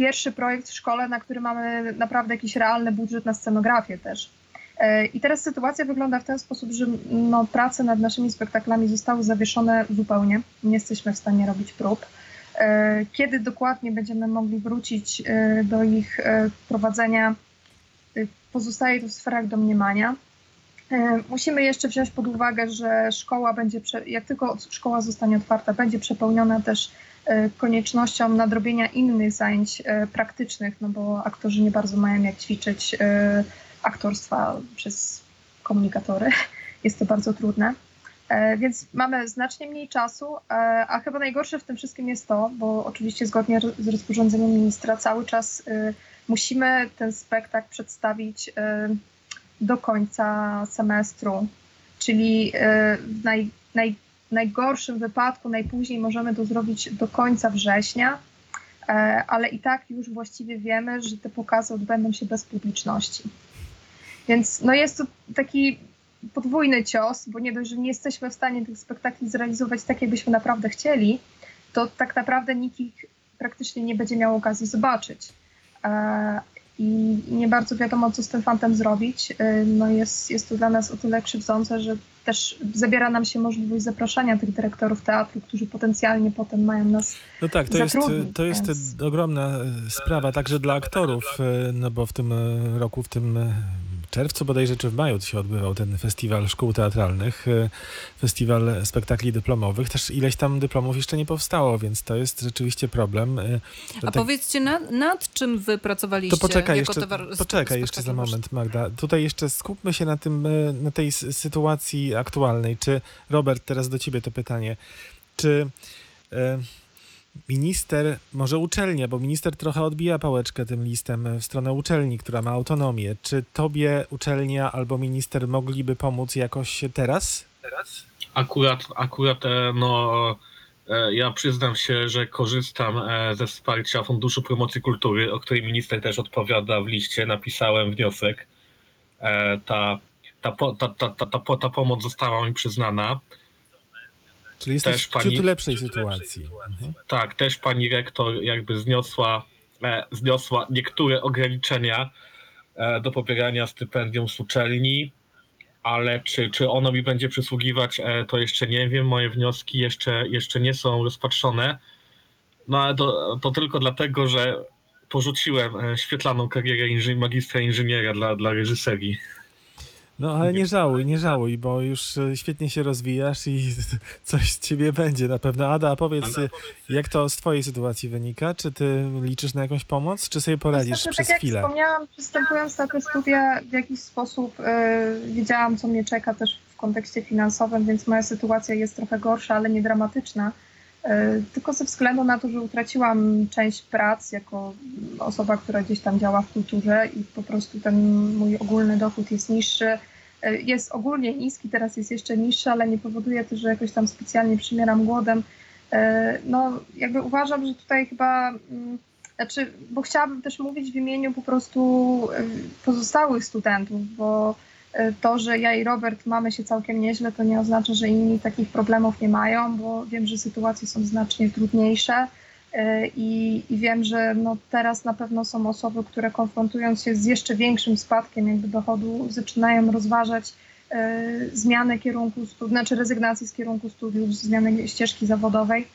Pierwszy 0.00 0.32
projekt 0.32 0.68
w 0.68 0.72
szkole, 0.72 1.08
na 1.08 1.20
który 1.20 1.40
mamy 1.40 1.92
naprawdę 1.92 2.34
jakiś 2.34 2.56
realny 2.56 2.92
budżet 2.92 3.24
na 3.24 3.34
scenografię 3.34 3.98
też. 3.98 4.30
E, 4.78 5.06
I 5.06 5.20
teraz 5.20 5.40
sytuacja 5.42 5.84
wygląda 5.84 6.20
w 6.20 6.24
ten 6.24 6.38
sposób, 6.38 6.72
że 6.72 6.86
no, 7.10 7.46
prace 7.52 7.84
nad 7.84 7.98
naszymi 7.98 8.32
spektaklami 8.32 8.88
zostały 8.88 9.22
zawieszone 9.22 9.84
zupełnie. 9.90 10.40
Nie 10.64 10.72
jesteśmy 10.72 11.12
w 11.12 11.18
stanie 11.18 11.46
robić 11.46 11.72
prób. 11.72 12.06
E, 12.54 13.04
Kiedy 13.12 13.40
dokładnie 13.40 13.92
będziemy 13.92 14.26
mogli 14.26 14.58
wrócić 14.58 15.22
e, 15.26 15.64
do 15.64 15.82
ich 15.82 16.20
prowadzenia, 16.68 17.34
pozostaje 18.52 19.00
to 19.00 19.08
w 19.08 19.12
sferach 19.12 19.46
domniemania. 19.46 20.14
Musimy 21.28 21.62
jeszcze 21.62 21.88
wziąć 21.88 22.10
pod 22.10 22.26
uwagę, 22.26 22.70
że 22.70 23.12
szkoła 23.12 23.52
będzie, 23.52 23.80
jak 24.06 24.24
tylko 24.24 24.56
szkoła 24.70 25.00
zostanie 25.00 25.36
otwarta, 25.36 25.72
będzie 25.72 25.98
przepełniona 25.98 26.60
też 26.60 26.90
koniecznością 27.58 28.28
nadrobienia 28.28 28.86
innych 28.86 29.32
zajęć 29.32 29.82
e, 29.84 30.06
praktycznych, 30.06 30.74
no 30.80 30.88
bo 30.88 31.22
aktorzy 31.24 31.62
nie 31.62 31.70
bardzo 31.70 31.96
mają 31.96 32.22
jak 32.22 32.36
ćwiczyć 32.36 32.96
e, 33.00 33.44
aktorstwa 33.82 34.56
przez 34.76 35.22
komunikatory. 35.62 36.30
Jest 36.84 36.98
to 36.98 37.04
bardzo 37.04 37.32
trudne. 37.32 37.74
E, 38.28 38.56
Więc 38.56 38.86
mamy 38.94 39.28
znacznie 39.28 39.66
mniej 39.66 39.88
czasu, 39.88 40.36
e, 40.36 40.52
a 40.88 41.00
chyba 41.00 41.18
najgorsze 41.18 41.58
w 41.58 41.64
tym 41.64 41.76
wszystkim 41.76 42.08
jest 42.08 42.26
to, 42.26 42.50
bo 42.58 42.84
oczywiście 42.84 43.26
zgodnie 43.26 43.60
z 43.78 43.88
rozporządzeniem 43.88 44.50
ministra 44.50 44.96
cały 44.96 45.26
czas 45.26 45.62
e, 45.66 45.94
musimy 46.28 46.90
ten 46.98 47.12
spektakl 47.12 47.70
przedstawić 47.70 48.50
e, 48.56 48.88
do 49.60 49.76
końca 49.76 50.66
semestru, 50.66 51.46
czyli 51.98 52.52
e, 52.54 52.96
w 52.96 53.24
naj, 53.24 53.50
naj, 53.74 53.94
najgorszym 54.32 54.98
wypadku 54.98 55.48
najpóźniej 55.48 55.98
możemy 55.98 56.34
to 56.34 56.44
zrobić 56.44 56.94
do 56.94 57.08
końca 57.08 57.50
września, 57.50 58.18
e, 58.88 59.24
ale 59.28 59.48
i 59.48 59.58
tak 59.58 59.90
już 59.90 60.10
właściwie 60.10 60.58
wiemy, 60.58 61.02
że 61.02 61.16
te 61.16 61.28
pokazy 61.28 61.74
odbędą 61.74 62.12
się 62.12 62.26
bez 62.26 62.44
publiczności. 62.44 63.22
Więc 64.28 64.60
no 64.60 64.74
jest 64.74 64.98
to 64.98 65.04
taki 65.34 65.78
podwójny 66.34 66.84
cios, 66.84 67.28
bo 67.28 67.38
nie 67.38 67.52
dość, 67.52 67.70
że 67.70 67.76
nie 67.76 67.88
jesteśmy 67.88 68.30
w 68.30 68.34
stanie 68.34 68.66
tych 68.66 68.78
spektakli 68.78 69.28
zrealizować 69.28 69.82
tak, 69.82 70.02
jakbyśmy 70.02 70.32
naprawdę 70.32 70.68
chcieli, 70.68 71.18
to 71.72 71.86
tak 71.86 72.16
naprawdę 72.16 72.54
nikt 72.54 72.80
ich 72.80 73.04
praktycznie 73.38 73.82
nie 73.82 73.94
będzie 73.94 74.16
miał 74.16 74.36
okazji 74.36 74.66
zobaczyć. 74.66 75.28
I 76.82 77.18
nie 77.30 77.48
bardzo 77.48 77.76
wiadomo, 77.76 78.10
co 78.10 78.22
z 78.22 78.28
tym 78.28 78.42
fantem 78.42 78.74
zrobić. 78.74 79.32
E, 79.38 79.64
No 79.64 79.90
jest, 79.90 80.30
jest 80.30 80.48
to 80.48 80.56
dla 80.56 80.70
nas 80.70 80.90
o 80.90 80.96
tyle 80.96 81.22
krzywdzące, 81.22 81.80
że 81.80 81.96
też 82.24 82.58
zabiera 82.74 83.10
nam 83.10 83.24
się 83.24 83.38
możliwość 83.40 83.84
zapraszania 83.84 84.38
tych 84.38 84.52
dyrektorów 84.52 85.02
teatru, 85.02 85.40
którzy 85.40 85.66
potencjalnie 85.66 86.30
potem 86.30 86.64
mają 86.64 86.84
nas 86.84 87.14
No 87.42 87.48
tak, 87.48 87.68
to 87.68 87.78
jest, 87.78 87.96
to 88.34 88.44
jest 88.44 88.66
więc- 88.66 89.02
ogromna 89.02 89.48
e, 89.86 89.90
sprawa 89.90 90.32
także 90.32 90.58
dla 90.60 90.74
aktorów, 90.74 91.24
e, 91.40 91.72
no 91.72 91.90
bo 91.90 92.06
w 92.06 92.12
tym 92.12 92.32
e, 92.32 92.78
roku, 92.78 93.02
w 93.02 93.08
tym 93.08 93.38
czerwcu 94.10 94.44
bodajże 94.44 94.76
czy 94.76 94.90
w 94.90 94.94
maju 94.94 95.20
się 95.20 95.38
odbywał 95.38 95.74
ten 95.74 95.98
festiwal 95.98 96.48
szkół 96.48 96.72
teatralnych, 96.72 97.48
e, 97.48 97.70
festiwal 98.20 98.86
spektakli 98.86 99.32
dyplomowych. 99.32 99.88
Też 99.88 100.10
ileś 100.10 100.36
tam 100.36 100.60
dyplomów 100.60 100.96
jeszcze 100.96 101.16
nie 101.16 101.26
powstało, 101.26 101.78
więc 101.78 102.02
to 102.02 102.16
jest 102.16 102.40
rzeczywiście 102.40 102.88
problem. 102.88 103.38
E, 103.38 103.60
A 103.98 104.00
tak- 104.00 104.14
powiedzcie, 104.14 104.60
nad, 104.60 104.90
nad 104.90 105.32
czym 105.32 105.58
wy 105.58 105.78
pracowaliście? 105.78 106.36
To 106.36 106.40
poczekaj 106.40 106.78
jako 106.78 106.92
jeszcze, 106.92 107.06
towar- 107.06 107.36
poczekaj 107.38 107.80
jeszcze 107.80 108.02
za 108.02 108.12
moment, 108.12 108.52
Magda. 108.52 108.90
Tutaj 108.90 109.22
jeszcze 109.22 109.50
skupmy 109.50 109.92
się 109.92 110.04
na 110.04 110.16
tym, 110.16 110.46
e, 110.46 110.72
na 110.72 110.90
tej 110.90 111.12
sytuacji 111.12 112.14
aktualnej. 112.14 112.76
Czy, 112.76 113.00
Robert, 113.30 113.64
teraz 113.64 113.88
do 113.88 113.98
ciebie 113.98 114.22
to 114.22 114.30
pytanie. 114.30 114.76
Czy 115.36 115.66
minister, 117.48 118.18
może 118.32 118.58
uczelnia, 118.58 119.08
bo 119.08 119.18
minister 119.18 119.56
trochę 119.56 119.82
odbija 119.82 120.18
pałeczkę 120.18 120.66
tym 120.66 120.84
listem 120.84 121.38
w 121.38 121.44
stronę 121.44 121.72
uczelni, 121.72 122.18
która 122.18 122.42
ma 122.42 122.50
autonomię. 122.50 123.16
Czy 123.22 123.44
tobie 123.52 124.06
uczelnia 124.10 124.72
albo 124.72 124.98
minister 124.98 125.48
mogliby 125.48 125.96
pomóc 125.96 126.36
jakoś 126.36 126.84
teraz? 126.94 127.44
Akurat, 128.34 128.84
akurat 128.96 129.44
e, 129.44 129.72
no, 129.74 130.36
e, 130.88 131.14
ja 131.14 131.30
przyznam 131.30 131.76
się, 131.76 132.08
że 132.08 132.26
korzystam 132.26 132.98
e, 132.98 133.34
ze 133.34 133.46
wsparcia 133.46 134.02
Funduszu 134.02 134.42
Promocji 134.42 134.80
Kultury, 134.80 135.32
o 135.32 135.40
której 135.40 135.62
minister 135.62 136.00
też 136.00 136.18
odpowiada 136.18 136.80
w 136.80 136.86
liście. 136.86 137.26
Napisałem 137.26 137.94
wniosek. 137.94 138.46
Ta, 139.66 139.98
ta, 140.40 140.52
ta, 140.52 140.74
ta, 140.78 141.08
ta, 141.08 141.26
ta, 141.26 141.38
po- 141.38 141.56
ta 141.56 141.70
pomoc 141.70 142.02
została 142.02 142.46
mi 142.46 142.54
przyznana. 142.54 143.20
Czyli 144.60 144.74
jesteś 144.74 144.92
Też 144.92 145.04
w 145.04 145.10
pani- 145.10 145.36
ciut 145.36 145.44
lepszej 145.44 145.76
sytuacji. 145.76 146.44
Mhm. 146.70 146.92
Tak, 147.08 147.34
też 147.34 147.56
pani 147.56 147.88
rektor 147.88 148.42
jakby 148.42 148.78
zniosła, 148.78 149.46
e, 149.82 150.04
zniosła 150.12 150.66
niektóre 150.70 151.22
ograniczenia 151.22 152.10
e, 152.74 153.00
do 153.00 153.10
pobierania 153.10 153.66
stypendium 153.66 154.28
z 154.28 154.40
uczelni, 154.40 155.12
ale 155.82 156.20
czy, 156.20 156.50
czy 156.50 156.70
ono 156.70 156.92
mi 156.92 157.02
będzie 157.02 157.28
przysługiwać, 157.28 158.00
e, 158.00 158.24
to 158.24 158.38
jeszcze 158.38 158.66
nie 158.66 158.88
wiem. 158.88 159.06
Moje 159.06 159.30
wnioski 159.30 159.78
jeszcze, 159.78 160.28
jeszcze 160.28 160.60
nie 160.60 160.74
są 160.74 161.04
rozpatrzone. 161.04 161.78
No 162.68 162.82
ale 162.82 162.94
to, 162.94 163.38
to 163.42 163.50
tylko 163.50 163.78
dlatego, 163.78 164.26
że 164.28 164.64
porzuciłem 165.08 165.76
e, 165.76 165.98
świetlaną 165.98 166.48
karierę 166.48 166.86
inży- 166.88 167.16
magistra 167.16 167.60
inżyniera 167.60 168.12
dla, 168.12 168.36
dla 168.36 168.52
reżyserii. 168.52 169.18
No 170.20 170.36
ale 170.36 170.52
nie 170.52 170.66
żałuj, 170.66 171.06
nie 171.06 171.18
żałuj, 171.18 171.58
bo 171.58 171.80
już 171.80 172.18
e, 172.18 172.36
świetnie 172.36 172.70
się 172.70 172.82
rozwijasz 172.82 173.46
i 173.46 173.74
coś 174.24 174.52
z 174.52 174.58
ciebie 174.58 174.92
będzie 174.92 175.28
na 175.28 175.38
pewno. 175.38 175.66
Ada, 175.66 175.96
powiedz, 175.96 176.38
e, 176.38 176.48
jak 176.88 177.08
to 177.08 177.28
z 177.28 177.36
twojej 177.36 177.62
sytuacji 177.62 178.08
wynika? 178.08 178.54
Czy 178.54 178.72
ty 178.72 179.04
liczysz 179.22 179.54
na 179.54 179.62
jakąś 179.62 179.84
pomoc, 179.84 180.28
czy 180.28 180.40
sobie 180.40 180.58
poradzisz 180.58 181.02
Znaczy, 181.02 181.10
przez 181.10 181.28
tak 181.28 181.36
chwilę? 181.36 181.56
jak 181.56 181.64
wspomniałam, 181.64 182.06
przystępując 182.06 182.78
na 182.78 182.86
te 182.86 183.00
studia, 183.00 183.60
w 183.70 183.72
jakiś 183.72 184.00
sposób 184.00 184.60
e, 184.60 185.14
wiedziałam, 185.26 185.76
co 185.76 185.88
mnie 185.88 186.04
czeka 186.04 186.34
też 186.34 186.58
w 186.74 186.76
kontekście 186.76 187.22
finansowym, 187.22 187.86
więc 187.86 188.06
moja 188.06 188.22
sytuacja 188.22 188.74
jest 188.74 188.96
trochę 188.96 189.18
gorsza, 189.18 189.54
ale 189.54 189.70
nie 189.70 189.82
dramatyczna. 189.82 190.52
E, 191.04 191.42
tylko 191.54 191.72
ze 191.72 191.84
względu 191.84 192.24
na 192.24 192.38
to, 192.38 192.48
że 192.48 192.60
utraciłam 192.60 193.46
część 193.50 193.82
prac 193.82 194.32
jako 194.32 194.74
osoba, 195.18 195.56
która 195.56 195.82
gdzieś 195.82 196.00
tam 196.00 196.18
działa 196.18 196.42
w 196.42 196.52
kulturze 196.52 197.08
i 197.16 197.24
po 197.24 197.42
prostu 197.42 197.80
ten 197.80 198.24
mój 198.36 198.56
ogólny 198.56 198.96
dochód 198.96 199.30
jest 199.30 199.48
niższy. 199.48 199.98
E, 200.42 200.56
Jest 200.60 200.92
ogólnie 200.92 201.34
niski, 201.34 201.68
teraz 201.68 201.96
jest 201.96 202.10
jeszcze 202.10 202.36
niższy, 202.36 202.70
ale 202.70 202.88
nie 202.88 202.98
powoduje 202.98 203.44
to, 203.44 203.56
że 203.56 203.68
jakoś 203.68 203.92
tam 203.92 204.08
specjalnie 204.08 204.56
przymieram 204.56 205.04
głodem. 205.04 205.42
E, 205.92 206.38
No, 206.44 206.80
jakby 206.96 207.22
uważam, 207.22 207.66
że 207.66 207.74
tutaj 207.74 208.06
chyba. 208.06 208.48
mm, 208.50 208.98
znaczy, 209.36 209.72
bo 209.90 210.02
chciałabym 210.02 210.42
też 210.42 210.58
mówić 210.58 210.92
w 210.92 210.96
imieniu 210.96 211.32
po 211.32 211.42
prostu 211.42 212.28
pozostałych 212.84 213.44
studentów, 213.44 214.16
bo 214.16 214.54
to, 215.20 215.38
że 215.38 215.58
ja 215.58 215.74
i 215.74 215.84
Robert 215.84 216.26
mamy 216.26 216.52
się 216.52 216.64
całkiem 216.64 217.00
nieźle, 217.00 217.32
to 217.32 217.42
nie 217.42 217.60
oznacza, 217.60 217.94
że 217.94 218.08
inni 218.08 218.40
takich 218.40 218.68
problemów 218.68 219.20
nie 219.20 219.28
mają, 219.28 219.76
bo 219.76 220.06
wiem, 220.06 220.26
że 220.26 220.38
sytuacje 220.38 220.88
są 220.88 221.04
znacznie 221.04 221.50
trudniejsze 221.50 222.26
y, 222.74 222.78
i, 223.16 223.62
i 223.70 223.76
wiem, 223.78 224.04
że 224.04 224.34
no 224.34 224.56
teraz 224.70 225.04
na 225.04 225.14
pewno 225.14 225.44
są 225.44 225.68
osoby, 225.68 226.04
które 226.04 226.30
konfrontując 226.30 227.02
się 227.02 227.14
z 227.14 227.24
jeszcze 227.24 227.54
większym 227.56 227.96
spadkiem 227.96 228.48
jakby 228.48 228.68
dochodu, 228.68 229.26
zaczynają 229.30 229.92
rozważać 229.92 230.52
y, 230.92 231.50
zmianę 231.52 231.98
kierunku, 231.98 232.46
stu- 232.46 232.68
znaczy 232.68 232.96
rezygnacji 232.96 233.46
z 233.46 233.52
kierunku 233.52 233.88
studiów, 233.88 234.34
zmianę 234.34 234.88
ścieżki 234.88 235.26
zawodowej. 235.26 235.86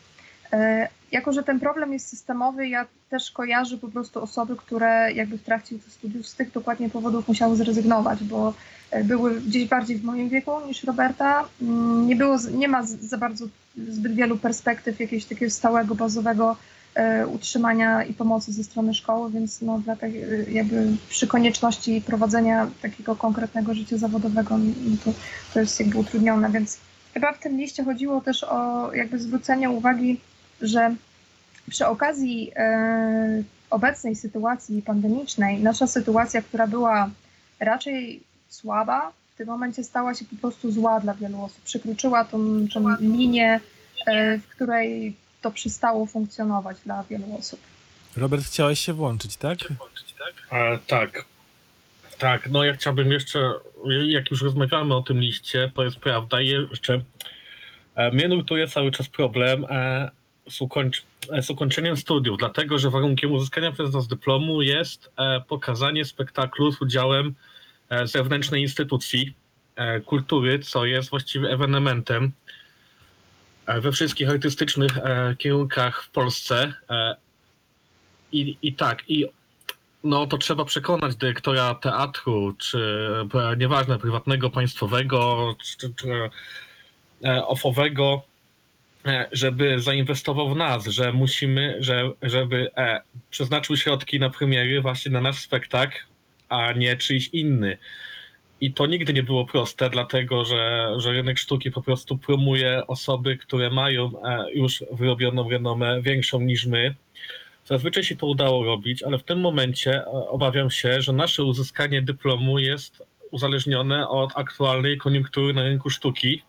E, 0.56 0.88
Jako, 1.12 1.34
że 1.34 1.44
ten 1.44 1.60
problem 1.60 1.94
jest 1.94 2.08
systemowy, 2.08 2.68
ja 2.68 2.86
też 3.10 3.32
kojarzę 3.32 3.78
po 3.78 3.88
prostu 3.88 4.22
osoby, 4.22 4.56
które 4.56 5.14
jakby 5.14 5.38
w 5.38 5.44
trakcie 5.44 5.80
tych 5.80 5.94
studiów 5.94 6.28
z 6.28 6.36
tych 6.36 6.52
dokładnie 6.52 6.90
powodów 6.90 7.28
musiały 7.28 7.56
zrezygnować, 7.56 8.24
bo 8.24 8.54
e, 8.92 9.04
były 9.04 9.42
gdzieś 9.42 9.66
bardziej 9.66 9.98
w 9.98 10.04
moim 10.04 10.30
wieku 10.30 10.52
niż 10.68 10.84
Roberta. 10.84 11.46
Mm, 11.62 12.08
Nie, 12.08 12.16
było, 12.16 12.38
nie 12.54 12.68
ma 12.68 12.84
za 12.84 13.18
bardzo 13.18 13.46
zbyt 13.78 14.14
wielu 14.16 14.38
perspektyw 14.38 15.00
jakiegoś 15.00 15.26
takiego 15.26 15.52
stałego, 15.52 15.96
bazowego 15.96 16.58
e, 16.96 17.28
utrzymania 17.28 18.04
i 18.04 18.14
pomocy 18.14 18.54
ze 18.54 18.64
strony 18.64 18.94
szkoły, 18.94 19.32
więc 19.32 19.62
no, 19.62 19.80
dlatego 19.86 20.18
e, 20.18 20.52
jakby 20.52 20.88
przy 21.10 21.28
konieczności 21.28 22.02
prowadzenia 22.06 22.68
takiego 22.82 23.16
konkretnego 23.16 23.74
życia 23.74 23.98
zawodowego 23.98 24.60
to, 25.06 25.12
to 25.54 25.60
jest 25.60 25.80
jakby 25.80 25.98
utrudnione, 25.98 26.50
więc 26.52 26.78
chyba 27.14 27.34
w 27.34 27.40
tym 27.40 27.58
liście 27.58 27.84
chodziło 27.84 28.22
też 28.22 28.44
o 28.44 28.90
jakby 28.94 29.20
zwrócenie 29.20 29.70
uwagi, 29.70 30.20
że 30.62 30.96
przy 31.70 31.88
okazji 31.88 32.52
e, 32.56 33.44
obecnej 33.70 34.16
sytuacji 34.16 34.82
pandemicznej, 34.82 35.60
nasza 35.60 35.88
sytuacja, 35.88 36.42
która 36.42 36.68
była 36.68 37.10
raczej 37.60 38.24
słaba, 38.50 39.12
w 39.34 39.38
tym 39.38 39.48
momencie 39.48 39.84
stała 39.84 40.14
się 40.14 40.26
po 40.26 40.36
prostu 40.36 40.72
zła 40.72 41.00
dla 41.00 41.14
wielu 41.14 41.44
osób. 41.44 41.64
Przekroczyła 41.64 42.26
tą, 42.26 42.68
tą 42.74 42.96
linię, 43.00 43.60
e, 44.08 44.38
w 44.38 44.48
której 44.48 45.16
to 45.42 45.52
przestało 45.52 46.06
funkcjonować 46.06 46.78
dla 46.86 47.04
wielu 47.04 47.36
osób. 47.40 47.60
Robert, 48.18 48.46
chciałeś 48.46 48.80
się 48.80 48.94
włączyć, 48.94 49.38
tak? 49.38 49.58
E, 50.52 50.78
tak. 50.88 51.26
Tak, 52.18 52.50
no 52.50 52.64
ja 52.64 52.74
chciałbym 52.74 53.12
jeszcze, 53.12 53.54
jak 54.06 54.32
już 54.32 54.42
rozmawiamy 54.42 54.96
o 54.96 55.02
tym 55.02 55.20
liście, 55.20 55.72
to 55.76 55.84
jest 55.84 55.98
prawda, 55.98 56.42
jeszcze 56.42 57.02
e, 57.96 58.12
mnie 58.12 58.28
nurtuje 58.28 58.68
cały 58.68 58.92
czas 58.92 59.08
problem 59.08 59.66
e, 59.70 60.12
z, 60.50 60.62
ukończ, 60.62 61.04
e, 61.32 61.42
z 61.42 61.50
ukończeniem 61.50 61.98
studiów, 61.98 62.38
dlatego 62.38 62.80
że 62.80 62.90
warunkiem 62.90 63.32
uzyskania 63.32 63.72
przez 63.72 63.94
nas 63.94 64.08
dyplomu 64.08 64.62
jest 64.62 65.12
e, 65.18 65.42
pokazanie 65.42 66.06
spektaklu 66.06 66.72
z 66.72 66.82
udziałem 66.82 67.36
e, 67.90 68.08
zewnętrznej 68.08 68.62
instytucji 68.62 69.34
kultury, 70.06 70.60
co 70.60 70.86
jest 70.86 71.10
właściwie 71.10 71.50
ewenementem 71.50 72.32
we 73.68 73.92
wszystkich 73.92 74.30
artystycznych 74.30 74.98
kierunkach 75.38 76.04
w 76.04 76.10
Polsce. 76.10 76.74
I, 78.32 78.58
I 78.62 78.74
tak, 78.74 79.04
i 79.08 79.26
no 80.04 80.28
to 80.28 80.38
trzeba 80.38 80.66
przekonać 80.66 81.16
dyrektora 81.16 81.76
teatru, 81.76 82.56
czy 82.58 83.08
nieważne, 83.58 84.00
prywatnego, 84.00 84.50
państwowego, 84.50 85.56
czy, 85.78 85.94
czy 85.94 86.30
e, 87.24 87.46
ofowego, 87.48 88.22
żeby 89.32 89.80
zainwestował 89.80 90.50
w 90.50 90.56
nas, 90.56 90.86
że 90.86 91.14
musimy, 91.14 91.78
że, 91.80 92.12
żeby 92.22 92.72
e, 92.78 93.02
przeznaczył 93.30 93.78
środki 93.78 94.20
na 94.20 94.30
premiery 94.30 94.82
właśnie 94.82 95.12
na 95.12 95.22
nasz 95.22 95.40
spektakl, 95.40 95.98
a 96.50 96.72
nie 96.72 96.98
czyjś 96.98 97.28
inny. 97.28 97.78
I 98.62 98.74
to 98.74 98.86
nigdy 98.86 99.14
nie 99.14 99.24
było 99.24 99.46
proste, 99.46 99.90
dlatego 99.90 100.46
że, 100.46 100.94
że 100.98 101.12
rynek 101.12 101.38
sztuki 101.38 101.72
po 101.72 101.82
prostu 101.82 102.18
promuje 102.18 102.88
osoby, 102.88 103.38
które 103.38 103.70
mają 103.70 104.12
e, 104.24 104.54
już 104.54 104.84
wyrobioną 104.92 105.50
renomę 105.50 106.02
większą 106.02 106.40
niż 106.40 106.66
my. 106.66 106.96
Zazwyczaj 107.66 108.04
się 108.04 108.16
to 108.16 108.28
udało 108.28 108.66
robić, 108.66 109.04
ale 109.04 109.18
w 109.18 109.24
tym 109.24 109.40
momencie 109.40 109.92
e, 109.92 110.06
obawiam 110.08 110.72
się, 110.72 111.02
że 111.02 111.14
nasze 111.14 111.44
uzyskanie 111.44 112.02
dyplomu 112.02 112.60
jest 112.60 113.04
uzależnione 113.32 114.10
od 114.10 114.32
aktualnej 114.36 114.98
koniunktury 114.98 115.54
na 115.54 115.64
rynku 115.64 115.90
sztuki, 115.90 116.42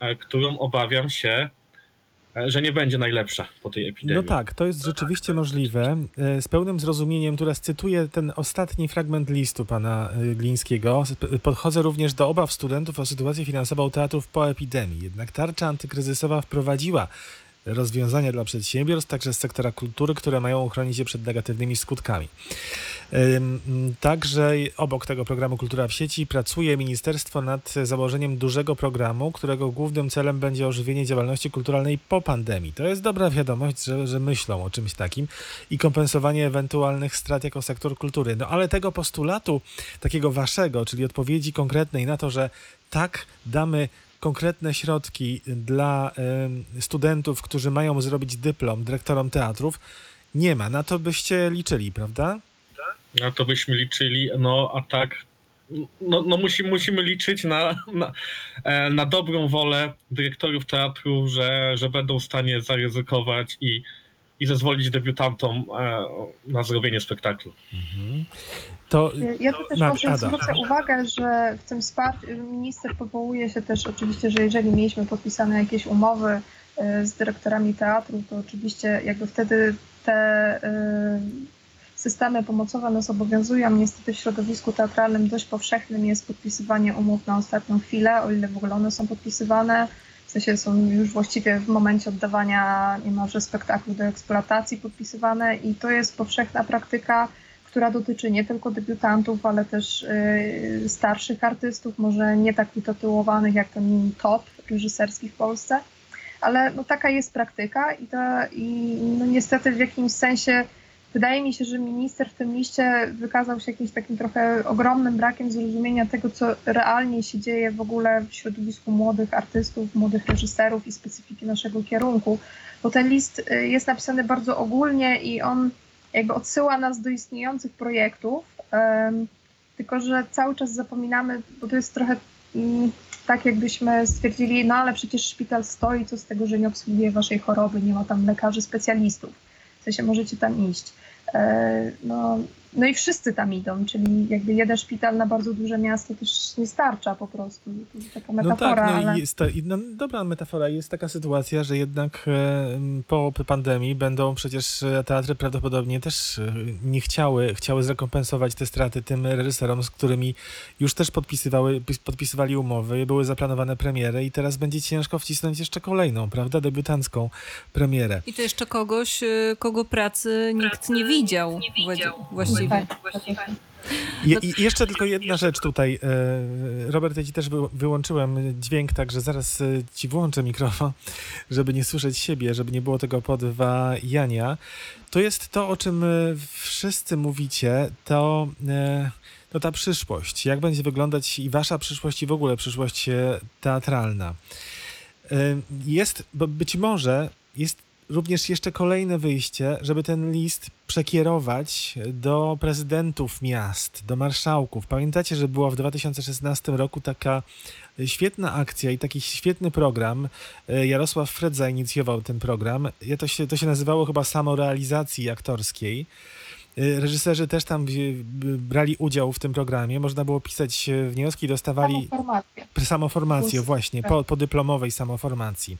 e, 0.00 0.14
którą 0.16 0.58
obawiam 0.58 1.10
się, 1.10 1.30
e, 1.30 1.50
że 2.46 2.62
nie 2.62 2.72
będzie 2.72 2.98
najlepsza 2.98 3.48
po 3.62 3.70
tej 3.70 3.88
epidemii. 3.88 4.22
No 4.22 4.28
tak, 4.28 4.54
to 4.54 4.66
jest 4.66 4.84
rzeczywiście 4.84 5.34
możliwe. 5.34 5.96
E, 6.18 6.42
Z 6.42 6.48
pełnym 6.48 6.80
zrozumieniem, 6.80 7.36
teraz 7.36 7.60
cytuję 7.60 8.08
ten 8.12 8.32
ostatni 8.36 8.88
fragment 8.88 9.30
listu 9.30 9.64
pana 9.64 10.10
e, 10.10 10.34
Glińskiego. 10.34 11.04
Podchodzę 11.42 11.82
również 11.82 12.14
do 12.14 12.28
obaw 12.28 12.52
studentów 12.52 12.98
o 13.00 13.06
sytuację 13.06 13.44
finansową 13.44 13.90
teatrów 13.90 14.28
po 14.28 14.50
epidemii. 14.50 15.02
Jednak 15.02 15.32
tarcza 15.32 15.66
antykryzysowa 15.66 16.40
wprowadziła 16.40 17.08
rozwiązania 17.66 18.32
dla 18.32 18.44
przedsiębiorstw, 18.44 19.10
także 19.10 19.32
z 19.32 19.38
sektora 19.38 19.72
kultury, 19.72 20.14
które 20.14 20.40
mają 20.40 20.62
uchronić 20.62 20.98
je 20.98 21.04
przed 21.04 21.26
negatywnymi 21.26 21.76
skutkami. 21.76 22.28
Także 24.00 24.52
obok 24.76 25.06
tego 25.06 25.24
programu 25.24 25.56
Kultura 25.56 25.88
w 25.88 25.92
sieci 25.92 26.26
pracuje 26.26 26.76
ministerstwo 26.76 27.42
nad 27.42 27.74
założeniem 27.82 28.36
dużego 28.36 28.76
programu, 28.76 29.32
którego 29.32 29.70
głównym 29.70 30.10
celem 30.10 30.40
będzie 30.40 30.66
ożywienie 30.66 31.06
działalności 31.06 31.50
kulturalnej 31.50 31.98
po 31.98 32.20
pandemii. 32.20 32.72
To 32.72 32.84
jest 32.84 33.02
dobra 33.02 33.30
wiadomość, 33.30 33.84
że, 33.84 34.06
że 34.06 34.20
myślą 34.20 34.64
o 34.64 34.70
czymś 34.70 34.94
takim 34.94 35.28
i 35.70 35.78
kompensowanie 35.78 36.46
ewentualnych 36.46 37.16
strat 37.16 37.44
jako 37.44 37.62
sektor 37.62 37.98
kultury. 37.98 38.36
No 38.36 38.48
ale 38.48 38.68
tego 38.68 38.92
postulatu, 38.92 39.60
takiego 40.00 40.32
waszego, 40.32 40.84
czyli 40.84 41.04
odpowiedzi 41.04 41.52
konkretnej 41.52 42.06
na 42.06 42.16
to, 42.16 42.30
że 42.30 42.50
tak 42.90 43.26
damy 43.46 43.88
konkretne 44.20 44.74
środki 44.74 45.40
dla 45.46 46.10
em, 46.10 46.64
studentów, 46.80 47.42
którzy 47.42 47.70
mają 47.70 48.00
zrobić 48.00 48.36
dyplom 48.36 48.84
dyrektorom 48.84 49.30
teatrów, 49.30 49.80
nie 50.34 50.56
ma. 50.56 50.70
Na 50.70 50.82
to 50.82 50.98
byście 50.98 51.50
liczyli, 51.50 51.92
prawda? 51.92 52.38
Na 53.20 53.30
to 53.30 53.44
byśmy 53.44 53.74
liczyli, 53.74 54.30
no 54.38 54.70
a 54.74 54.82
tak, 54.82 55.16
no, 56.00 56.22
no 56.22 56.36
musi, 56.36 56.64
musimy 56.64 57.02
liczyć 57.02 57.44
na, 57.44 57.74
na, 57.92 58.12
e, 58.64 58.90
na 58.90 59.06
dobrą 59.06 59.48
wolę 59.48 59.92
dyrektorów 60.10 60.66
teatru, 60.66 61.28
że, 61.28 61.76
że 61.76 61.90
będą 61.90 62.18
w 62.18 62.24
stanie 62.24 62.60
zaryzykować 62.60 63.56
i, 63.60 63.82
i 64.40 64.46
zezwolić 64.46 64.90
debiutantom 64.90 65.64
e, 65.78 66.04
na 66.46 66.62
zrobienie 66.62 67.00
spektaklu. 67.00 67.52
To 68.88 69.12
Ja 69.40 69.52
tu 69.52 69.68
też 69.68 69.80
może 69.80 70.08
Ada. 70.08 70.16
zwrócę 70.16 70.52
uwagę, 70.64 71.04
że 71.06 71.58
w 71.64 71.68
tym 71.68 71.80
wsparciu 71.80 72.26
minister 72.52 72.96
powołuje 72.96 73.50
się 73.50 73.62
też 73.62 73.86
oczywiście, 73.86 74.30
że 74.30 74.42
jeżeli 74.42 74.70
mieliśmy 74.70 75.06
podpisane 75.06 75.58
jakieś 75.58 75.86
umowy 75.86 76.40
y, 77.00 77.06
z 77.06 77.12
dyrektorami 77.14 77.74
teatru, 77.74 78.22
to 78.30 78.36
oczywiście 78.36 79.00
jakby 79.04 79.26
wtedy 79.26 79.74
te 80.04 80.60
systemy 82.04 82.42
pomocowe 82.42 82.90
nas 82.90 83.10
obowiązują. 83.10 83.70
Niestety 83.70 84.12
w 84.12 84.16
środowisku 84.16 84.72
teatralnym 84.72 85.28
dość 85.28 85.44
powszechnym 85.44 86.04
jest 86.04 86.26
podpisywanie 86.26 86.94
umów 86.94 87.26
na 87.26 87.36
ostatnią 87.36 87.78
chwilę, 87.78 88.22
o 88.22 88.32
ile 88.32 88.48
w 88.48 88.56
ogóle 88.56 88.74
one 88.74 88.90
są 88.90 89.06
podpisywane. 89.06 89.88
W 90.26 90.30
sensie 90.30 90.56
są 90.56 90.86
już 90.90 91.12
właściwie 91.12 91.60
w 91.60 91.68
momencie 91.68 92.10
oddawania 92.10 92.62
niemalże 93.04 93.40
spektaklu 93.40 93.94
do 93.94 94.04
eksploatacji 94.04 94.76
podpisywane 94.78 95.56
i 95.56 95.74
to 95.74 95.90
jest 95.90 96.16
powszechna 96.16 96.64
praktyka 96.64 97.28
która 97.74 97.90
dotyczy 97.90 98.30
nie 98.30 98.44
tylko 98.44 98.70
debiutantów, 98.70 99.46
ale 99.46 99.64
też 99.64 100.02
y, 100.02 100.88
starszych 100.88 101.44
artystów, 101.44 101.98
może 101.98 102.36
nie 102.36 102.54
tak 102.54 102.76
utytułowanych 102.76 103.54
jak 103.54 103.68
ten 103.68 104.10
top 104.22 104.42
reżyserski 104.70 105.28
w 105.28 105.34
Polsce, 105.34 105.80
ale 106.40 106.70
no, 106.70 106.84
taka 106.84 107.10
jest 107.10 107.32
praktyka 107.32 107.92
i, 107.92 108.06
to, 108.06 108.16
i 108.52 108.96
no, 109.18 109.26
niestety 109.26 109.72
w 109.72 109.78
jakimś 109.78 110.12
sensie 110.12 110.64
wydaje 111.14 111.42
mi 111.42 111.54
się, 111.54 111.64
że 111.64 111.78
minister 111.78 112.30
w 112.30 112.34
tym 112.34 112.54
liście 112.54 113.12
wykazał 113.12 113.60
się 113.60 113.72
jakimś 113.72 113.90
takim 113.90 114.16
trochę 114.18 114.64
ogromnym 114.64 115.16
brakiem 115.16 115.52
zrozumienia 115.52 116.06
tego, 116.06 116.30
co 116.30 116.46
realnie 116.66 117.22
się 117.22 117.38
dzieje 117.38 117.70
w 117.70 117.80
ogóle 117.80 118.20
w 118.20 118.34
środowisku 118.34 118.90
młodych 118.90 119.34
artystów, 119.34 119.94
młodych 119.94 120.26
reżyserów 120.26 120.86
i 120.86 120.92
specyfiki 120.92 121.46
naszego 121.46 121.82
kierunku, 121.82 122.38
bo 122.82 122.90
ten 122.90 123.08
list 123.08 123.42
y, 123.50 123.68
jest 123.68 123.86
napisany 123.86 124.24
bardzo 124.24 124.58
ogólnie 124.58 125.22
i 125.22 125.42
on 125.42 125.70
jakby 126.12 126.34
odsyła 126.34 126.78
nas 126.78 127.00
do 127.00 127.10
istniejących 127.10 127.72
projektów, 127.72 128.44
tylko 129.76 130.00
że 130.00 130.24
cały 130.30 130.54
czas 130.54 130.72
zapominamy, 130.72 131.42
bo 131.60 131.68
to 131.68 131.76
jest 131.76 131.94
trochę 131.94 132.16
mm, 132.56 132.92
tak, 133.26 133.44
jakbyśmy 133.44 134.06
stwierdzili, 134.06 134.64
no 134.64 134.74
ale 134.74 134.92
przecież 134.92 135.24
szpital 135.24 135.64
stoi, 135.64 136.06
co 136.06 136.16
z 136.16 136.24
tego, 136.24 136.46
że 136.46 136.58
nie 136.58 136.68
obsługuje 136.68 137.10
waszej 137.10 137.38
choroby, 137.38 137.82
nie 137.82 137.94
ma 137.94 138.04
tam 138.04 138.26
lekarzy 138.26 138.62
specjalistów, 138.62 139.30
w 139.84 139.92
sensie 139.92 140.02
możecie 140.02 140.36
tam 140.36 140.70
iść. 140.70 140.92
E, 141.34 141.92
No, 142.02 142.38
no 142.74 142.86
i 142.86 142.94
wszyscy 142.94 143.32
tam 143.32 143.52
idą, 143.54 143.84
czyli 143.86 144.28
jakby 144.28 144.52
jeden 144.52 144.76
szpital 144.76 145.16
na 145.16 145.26
bardzo 145.26 145.54
duże 145.54 145.78
miasto 145.78 146.14
też 146.14 146.56
nie 146.58 146.66
starcza 146.66 147.14
po 147.14 147.26
prostu. 147.26 147.70
To 147.92 147.98
jest 147.98 148.14
taka 148.14 148.32
No 148.32 148.42
metafora, 148.42 148.86
tak, 148.86 149.02
no 149.04 149.10
ale... 149.10 149.20
jest 149.20 149.36
to, 149.36 149.44
no, 149.64 149.78
dobra 149.96 150.24
metafora. 150.24 150.68
Jest 150.68 150.90
taka 150.90 151.08
sytuacja, 151.08 151.64
że 151.64 151.76
jednak 151.76 152.24
e, 152.26 153.02
po 153.08 153.32
pandemii 153.46 153.94
będą 153.94 154.34
przecież 154.34 154.82
e, 154.82 155.04
teatry 155.04 155.34
prawdopodobnie 155.34 156.00
też 156.00 156.38
e, 156.38 156.52
nie 156.84 157.00
chciały, 157.00 157.54
chciały 157.54 157.82
zrekompensować 157.82 158.54
te 158.54 158.66
straty 158.66 159.02
tym 159.02 159.26
reżyserom, 159.26 159.82
z 159.82 159.90
którymi 159.90 160.34
już 160.80 160.94
też 160.94 161.10
podpisywały, 161.10 161.80
pis- 161.80 161.98
podpisywali 162.04 162.56
umowy, 162.56 163.06
były 163.06 163.24
zaplanowane 163.24 163.76
premiery 163.76 164.24
i 164.24 164.30
teraz 164.30 164.56
będzie 164.56 164.82
ciężko 164.82 165.18
wcisnąć 165.18 165.58
jeszcze 165.58 165.80
kolejną, 165.80 166.30
prawda, 166.30 166.60
debiutancką 166.60 167.30
premierę. 167.72 168.22
I 168.26 168.32
to 168.32 168.42
jeszcze 168.42 168.66
kogoś, 168.66 169.20
kogo 169.58 169.84
pracy 169.84 170.52
nikt 170.54 170.88
nie 170.88 171.04
widział, 171.04 171.60
właści- 171.86 172.12
właściwie. 172.32 172.63
Tak, 172.68 173.00
Je, 174.24 174.34
No- 174.34 174.40
I 174.40 174.62
jeszcze 174.62 174.86
tylko 174.86 175.04
jedna 175.04 175.36
rzecz 175.36 175.60
tutaj. 175.60 175.98
e, 176.02 176.90
Robert, 176.90 177.16
ja 177.16 177.24
ci 177.24 177.32
też 177.32 177.48
wy, 177.48 177.56
wyłączyłem 177.72 178.60
dźwięk, 178.60 178.92
także 178.92 179.20
zaraz 179.20 179.60
e, 179.60 179.64
ci 179.94 180.08
włączę 180.08 180.42
mikrofon, 180.42 180.92
żeby 181.50 181.74
nie 181.74 181.84
słyszeć 181.84 182.18
siebie, 182.18 182.54
żeby 182.54 182.72
nie 182.72 182.82
było 182.82 182.98
tego 182.98 183.22
podwajania. 183.22 184.58
To 185.10 185.20
jest 185.20 185.48
to, 185.48 185.68
o 185.68 185.76
czym 185.76 186.04
e, 186.04 186.06
wszyscy 186.52 187.16
mówicie, 187.16 187.90
to, 188.04 188.48
to 189.50 189.60
ta 189.60 189.72
przyszłość. 189.72 190.46
Jak 190.46 190.60
będzie 190.60 190.82
wyglądać 190.82 191.38
i 191.38 191.50
wasza 191.50 191.78
przyszłość 191.78 192.22
i 192.22 192.26
w 192.26 192.32
ogóle 192.32 192.56
przyszłość 192.56 193.10
teatralna. 193.60 194.34
Jest, 195.86 196.22
bo 196.34 196.48
być 196.48 196.76
może 196.76 197.28
jest 197.56 197.78
również 198.08 198.48
jeszcze 198.48 198.72
kolejne 198.72 199.18
wyjście, 199.18 199.78
żeby 199.80 200.02
ten 200.02 200.32
list 200.32 200.70
przekierować 200.86 201.94
do 202.06 202.58
prezydentów 202.60 203.42
miast, 203.42 204.02
do 204.06 204.16
marszałków. 204.16 204.86
Pamiętacie, 204.86 205.36
że 205.36 205.48
była 205.48 205.70
w 205.70 205.76
2016 205.76 206.72
roku 206.72 207.00
taka 207.00 207.42
świetna 208.06 208.54
akcja 208.54 208.90
i 208.90 208.98
taki 208.98 209.20
świetny 209.20 209.70
program. 209.70 210.28
E, 210.68 210.86
Jarosław 210.86 211.30
Fred 211.30 211.56
zainicjował 211.56 212.22
ten 212.22 212.38
program. 212.38 212.88
To 213.18 213.26
się, 213.26 213.46
to 213.46 213.56
się 213.56 213.66
nazywało 213.66 214.06
chyba 214.06 214.24
samorealizacji 214.24 215.30
aktorskiej. 215.30 216.06
E, 216.78 217.00
Reżyserzy 217.00 217.48
też 217.48 217.64
tam 217.64 217.86
brali 218.58 218.96
udział 218.98 219.32
w 219.32 219.38
tym 219.38 219.52
programie. 219.52 220.00
Można 220.00 220.24
było 220.24 220.40
pisać 220.40 220.88
e, 220.88 221.08
wnioski, 221.08 221.48
dostawali. 221.48 222.08
Samoformację, 222.84 223.60
właśnie, 223.60 224.02
po, 224.02 224.24
po 224.24 224.36
dyplomowej 224.36 224.90
samoformacji. 224.90 225.76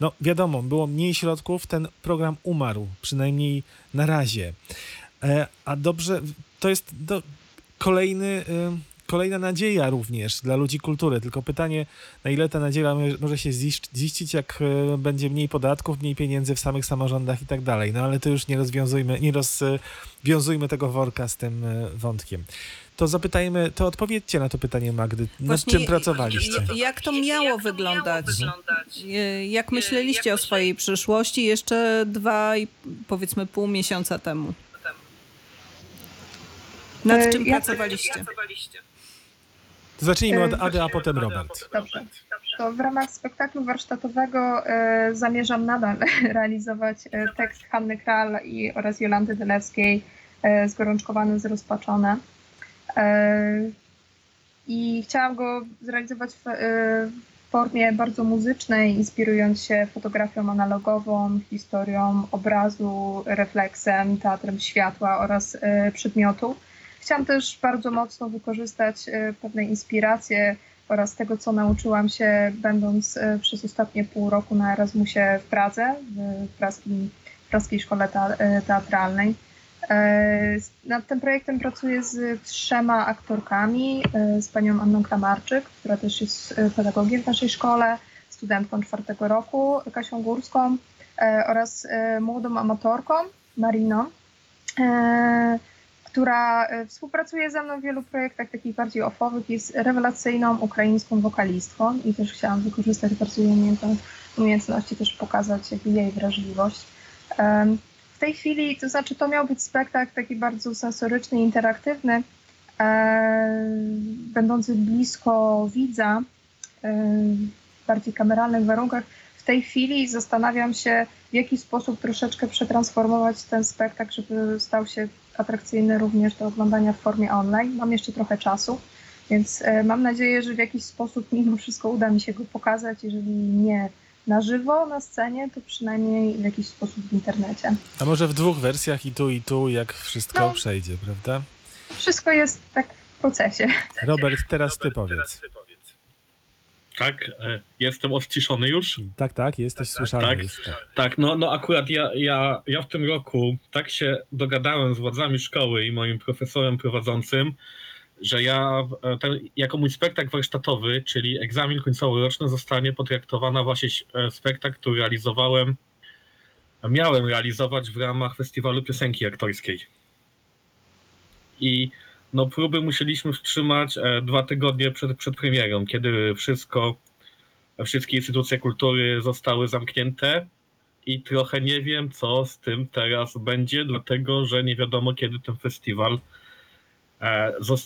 No 0.00 0.12
wiadomo, 0.20 0.62
było 0.62 0.86
mniej 0.86 1.14
środków, 1.14 1.66
ten 1.66 1.88
program 2.02 2.36
umarł, 2.42 2.86
przynajmniej 3.02 3.62
na 3.94 4.06
razie. 4.06 4.52
E, 5.22 5.46
a 5.64 5.76
dobrze, 5.76 6.20
to 6.60 6.68
jest 6.68 6.90
do, 6.92 7.22
kolejny, 7.78 8.26
y, 8.26 8.44
kolejna 9.06 9.38
nadzieja 9.38 9.90
również 9.90 10.40
dla 10.40 10.56
ludzi 10.56 10.78
kultury. 10.78 11.20
Tylko 11.20 11.42
pytanie, 11.42 11.86
na 12.24 12.30
ile 12.30 12.48
ta 12.48 12.60
nadzieja 12.60 12.94
mo- 12.94 13.00
może 13.20 13.38
się 13.38 13.52
ziścić, 13.96 14.34
jak 14.34 14.58
y, 14.94 14.98
będzie 14.98 15.30
mniej 15.30 15.48
podatków, 15.48 16.00
mniej 16.00 16.16
pieniędzy 16.16 16.54
w 16.54 16.60
samych 16.60 16.86
samorządach 16.86 17.42
i 17.42 17.46
tak 17.46 17.60
dalej. 17.62 17.92
No 17.92 18.04
ale 18.04 18.20
to 18.20 18.28
już 18.28 18.46
nie 18.48 18.56
rozwiązujmy, 18.56 19.20
nie 19.20 19.32
rozwiązujmy 19.32 20.68
tego 20.68 20.88
worka 20.88 21.28
z 21.28 21.36
tym 21.36 21.64
y, 21.64 21.90
wątkiem. 21.96 22.44
To 22.96 23.08
zapytajmy, 23.08 23.70
to 23.74 23.86
odpowiedzcie 23.86 24.38
na 24.40 24.48
to 24.48 24.58
pytanie 24.58 24.92
Magdy. 24.92 25.22
Nad 25.22 25.46
Właśnie, 25.46 25.72
czym 25.72 25.86
pracowaliście? 25.86 26.62
Jak 26.74 27.00
to 27.00 27.12
miało 27.12 27.58
wyglądać? 27.58 28.26
Y, 29.04 29.46
Jak 29.46 29.72
myśleliście 29.72 30.34
o 30.34 30.38
swojej 30.38 30.74
przyszłości 30.74 31.44
jeszcze 31.44 32.04
dwa 32.06 32.56
i 32.56 32.68
powiedzmy 33.08 33.46
pół 33.46 33.66
miesiąca 33.66 34.18
temu? 34.18 34.54
Nad 37.04 37.20
E, 37.20 37.32
czym 37.32 37.46
ja- 37.46 37.52
pracowaliście? 37.56 38.24
To 39.98 40.06
zacznijmy 40.06 40.42
od 40.42 40.52
E, 40.52 40.60
Ady, 40.60 40.82
a 40.82 40.88
potem 40.88 41.18
Robert. 41.18 41.68
Dobrze. 41.72 42.04
To 42.58 42.72
w 42.72 42.80
ramach 42.80 43.10
spektaklu 43.10 43.64
warsztatowego 43.64 44.66
e, 44.66 45.14
zamierzam 45.14 45.66
nadal 45.66 45.96
realizować 46.36 46.98
e, 47.12 47.26
tekst 47.36 47.62
Hanny 47.64 47.98
Kral 47.98 48.38
i, 48.44 48.72
oraz 48.74 49.00
Jolanty 49.00 49.36
Dylewskiej 49.36 50.02
e, 50.42 50.68
Zgorączkowane, 50.68 51.38
Zrozpaczone. 51.38 52.16
E, 52.96 53.70
I 54.68 55.02
chciałam 55.02 55.34
go 55.34 55.62
zrealizować 55.82 56.30
w, 56.30 56.46
e, 56.46 57.10
formie 57.54 57.92
bardzo 57.92 58.24
muzycznej, 58.24 58.94
inspirując 58.94 59.62
się 59.62 59.86
fotografią 59.94 60.50
analogową, 60.50 61.40
historią 61.50 62.26
obrazu, 62.30 63.24
refleksem, 63.26 64.16
teatrem 64.18 64.60
światła 64.60 65.18
oraz 65.18 65.56
e, 65.60 65.92
przedmiotu. 65.92 66.56
Chciałam 67.04 67.24
też 67.24 67.58
bardzo 67.62 67.90
mocno 67.90 68.28
wykorzystać 68.28 69.08
e, 69.08 69.34
pewne 69.42 69.64
inspiracje 69.64 70.56
oraz 70.88 71.14
tego, 71.14 71.36
co 71.36 71.52
nauczyłam 71.52 72.08
się, 72.08 72.52
będąc 72.54 73.16
e, 73.16 73.38
przez 73.38 73.64
ostatnie 73.64 74.04
pół 74.04 74.30
roku 74.30 74.54
na 74.54 74.72
Erasmusie 74.72 75.40
w 75.42 75.44
Pradze, 75.44 75.94
w 76.48 76.48
praskim, 76.58 77.10
praskiej 77.50 77.80
szkole 77.80 78.08
e, 78.12 78.62
teatralnej. 78.62 79.34
Nad 80.84 81.06
tym 81.06 81.20
projektem 81.20 81.58
pracuję 81.58 82.02
z 82.02 82.42
trzema 82.42 83.06
aktorkami, 83.06 84.02
z 84.40 84.48
panią 84.48 84.80
Anną 84.80 85.02
Kramarczyk, 85.02 85.64
która 85.64 85.96
też 85.96 86.20
jest 86.20 86.60
pedagogiem 86.76 87.22
w 87.22 87.26
naszej 87.26 87.48
szkole, 87.48 87.98
studentką 88.30 88.82
czwartego 88.82 89.28
roku, 89.28 89.78
Kasią 89.92 90.22
Górską 90.22 90.76
oraz 91.46 91.86
młodą 92.20 92.58
amatorką, 92.58 93.14
Mariną, 93.56 94.04
która 96.14 96.66
e, 96.66 96.86
współpracuje 96.86 97.50
ze 97.50 97.62
mną 97.62 97.80
w 97.80 97.82
wielu 97.82 98.02
projektach 98.02 98.50
takich 98.50 98.74
bardziej 98.74 99.02
ofowych, 99.02 99.50
jest 99.50 99.72
rewelacyjną 99.74 100.58
ukraińską 100.58 101.20
wokalistką 101.20 101.98
i 102.04 102.14
też 102.14 102.32
chciałam 102.32 102.60
wykorzystać 102.60 103.14
bardzo 103.14 103.42
jej 103.42 103.50
umiejętno- 103.50 103.96
umiejętności, 104.38 104.96
też 104.96 105.12
pokazać 105.12 105.62
jej 105.84 106.12
wrażliwość. 106.12 106.86
W 108.14 108.18
tej 108.18 108.34
chwili, 108.34 108.76
to 108.76 108.88
znaczy 108.88 109.14
to 109.14 109.28
miał 109.28 109.46
być 109.46 109.62
spektakl 109.62 110.14
taki 110.14 110.36
bardzo 110.36 110.74
sensoryczny, 110.74 111.40
interaktywny, 111.40 112.14
em, 112.14 112.22
będący 114.34 114.74
blisko 114.74 115.68
widza, 115.74 116.22
em, 116.82 117.50
w 117.82 117.86
bardziej 117.86 118.14
kameralnych 118.14 118.64
warunkach. 118.64 119.04
W 119.36 119.42
tej 119.42 119.62
chwili 119.62 120.08
zastanawiam 120.08 120.74
się, 120.74 121.06
w 121.30 121.34
jaki 121.34 121.58
sposób 121.58 122.00
troszeczkę 122.00 122.48
przetransformować 122.48 123.42
ten 123.42 123.64
spektakl, 123.64 124.12
żeby 124.12 124.60
stał 124.60 124.86
się 124.86 125.08
atrakcyjny 125.38 125.98
również 125.98 126.34
do 126.34 126.46
oglądania 126.46 126.92
w 126.92 126.98
formie 127.00 127.32
online. 127.32 127.76
Mam 127.76 127.92
jeszcze 127.92 128.12
trochę 128.12 128.38
czasu, 128.38 128.80
więc 129.30 129.62
e, 129.62 129.82
mam 129.84 130.02
nadzieję, 130.02 130.42
że 130.42 130.54
w 130.54 130.58
jakiś 130.58 130.84
sposób 130.84 131.32
mimo 131.32 131.56
wszystko 131.56 131.88
uda 131.88 132.10
mi 132.10 132.20
się 132.20 132.32
go 132.32 132.44
pokazać, 132.52 132.98
jeżeli 133.04 133.30
nie 133.32 133.88
na 134.26 134.40
żywo 134.40 134.86
na 134.86 135.00
scenie, 135.00 135.50
to 135.54 135.60
przynajmniej 135.60 136.34
w 136.38 136.44
jakiś 136.44 136.66
sposób 136.66 137.08
w 137.08 137.12
internecie. 137.12 137.74
A 138.00 138.04
może 138.04 138.28
w 138.28 138.34
dwóch 138.34 138.56
wersjach 138.58 139.06
i 139.06 139.12
tu, 139.12 139.30
i 139.30 139.42
tu, 139.42 139.68
jak 139.68 139.92
wszystko 139.92 140.40
No. 140.40 140.52
przejdzie, 140.52 140.96
prawda? 141.04 141.42
Wszystko 141.96 142.32
jest 142.32 142.60
tak 142.74 142.86
w 142.86 143.20
procesie. 143.20 143.66
Robert, 144.02 144.40
teraz 144.48 144.78
ty 144.78 144.90
powiedz. 144.90 145.40
Tak, 146.96 147.30
e, 147.40 147.60
jestem 147.80 148.12
odciszony 148.12 148.68
już. 148.68 149.00
Tak, 149.16 149.32
tak, 149.32 149.58
jesteś 149.58 149.88
słyszalny. 149.88 150.28
Tak. 150.28 150.42
Jest, 150.42 150.64
tak. 150.64 150.88
Tak, 150.94 151.18
no, 151.18 151.36
no 151.36 151.52
akurat 151.52 151.90
ja, 151.90 152.10
ja, 152.14 152.62
ja 152.66 152.82
w 152.82 152.88
tym 152.88 153.04
roku 153.04 153.56
tak 153.70 153.90
się 153.90 154.18
dogadałem 154.32 154.94
z 154.94 154.98
władzami 154.98 155.38
szkoły 155.38 155.86
i 155.86 155.92
moim 155.92 156.18
profesorem 156.18 156.78
prowadzącym, 156.78 157.52
że 158.22 158.42
ja, 158.42 158.88
e, 159.02 159.18
ten, 159.18 159.40
jako 159.56 159.78
mój 159.78 159.90
spektakl 159.90 160.30
warsztatowy, 160.30 161.02
czyli 161.02 161.42
egzamin 161.42 161.80
końcowy-roczny, 161.80 162.48
zostanie 162.48 162.92
potraktowana 162.92 163.62
właśnie 163.62 163.88
e, 164.14 164.30
spektakl, 164.30 164.76
który 164.76 165.00
realizowałem, 165.00 165.76
miałem 166.88 167.26
realizować 167.26 167.90
w 167.90 167.96
ramach 167.96 168.36
Festiwalu 168.36 168.82
Piosenki 168.82 169.26
Aktorskiej. 169.26 169.80
I 171.60 171.90
no 172.34 172.46
próby 172.46 172.80
musieliśmy 172.80 173.32
wstrzymać 173.32 173.98
e, 173.98 174.22
dwa 174.22 174.42
tygodnie 174.42 174.90
przed, 174.90 175.18
przed 175.18 175.36
premierą, 175.36 175.86
kiedy 175.86 176.34
wszystko, 176.34 176.96
wszystkie 177.84 178.16
instytucje 178.16 178.58
kultury 178.58 179.22
zostały 179.22 179.68
zamknięte. 179.68 180.46
I 181.06 181.22
trochę 181.22 181.60
nie 181.60 181.82
wiem, 181.82 182.10
co 182.10 182.46
z 182.46 182.58
tym 182.58 182.86
teraz 182.86 183.38
będzie, 183.38 183.84
dlatego 183.84 184.46
że 184.46 184.64
nie 184.64 184.76
wiadomo, 184.76 185.14
kiedy 185.14 185.38
ten 185.38 185.56
festiwal, 185.56 186.18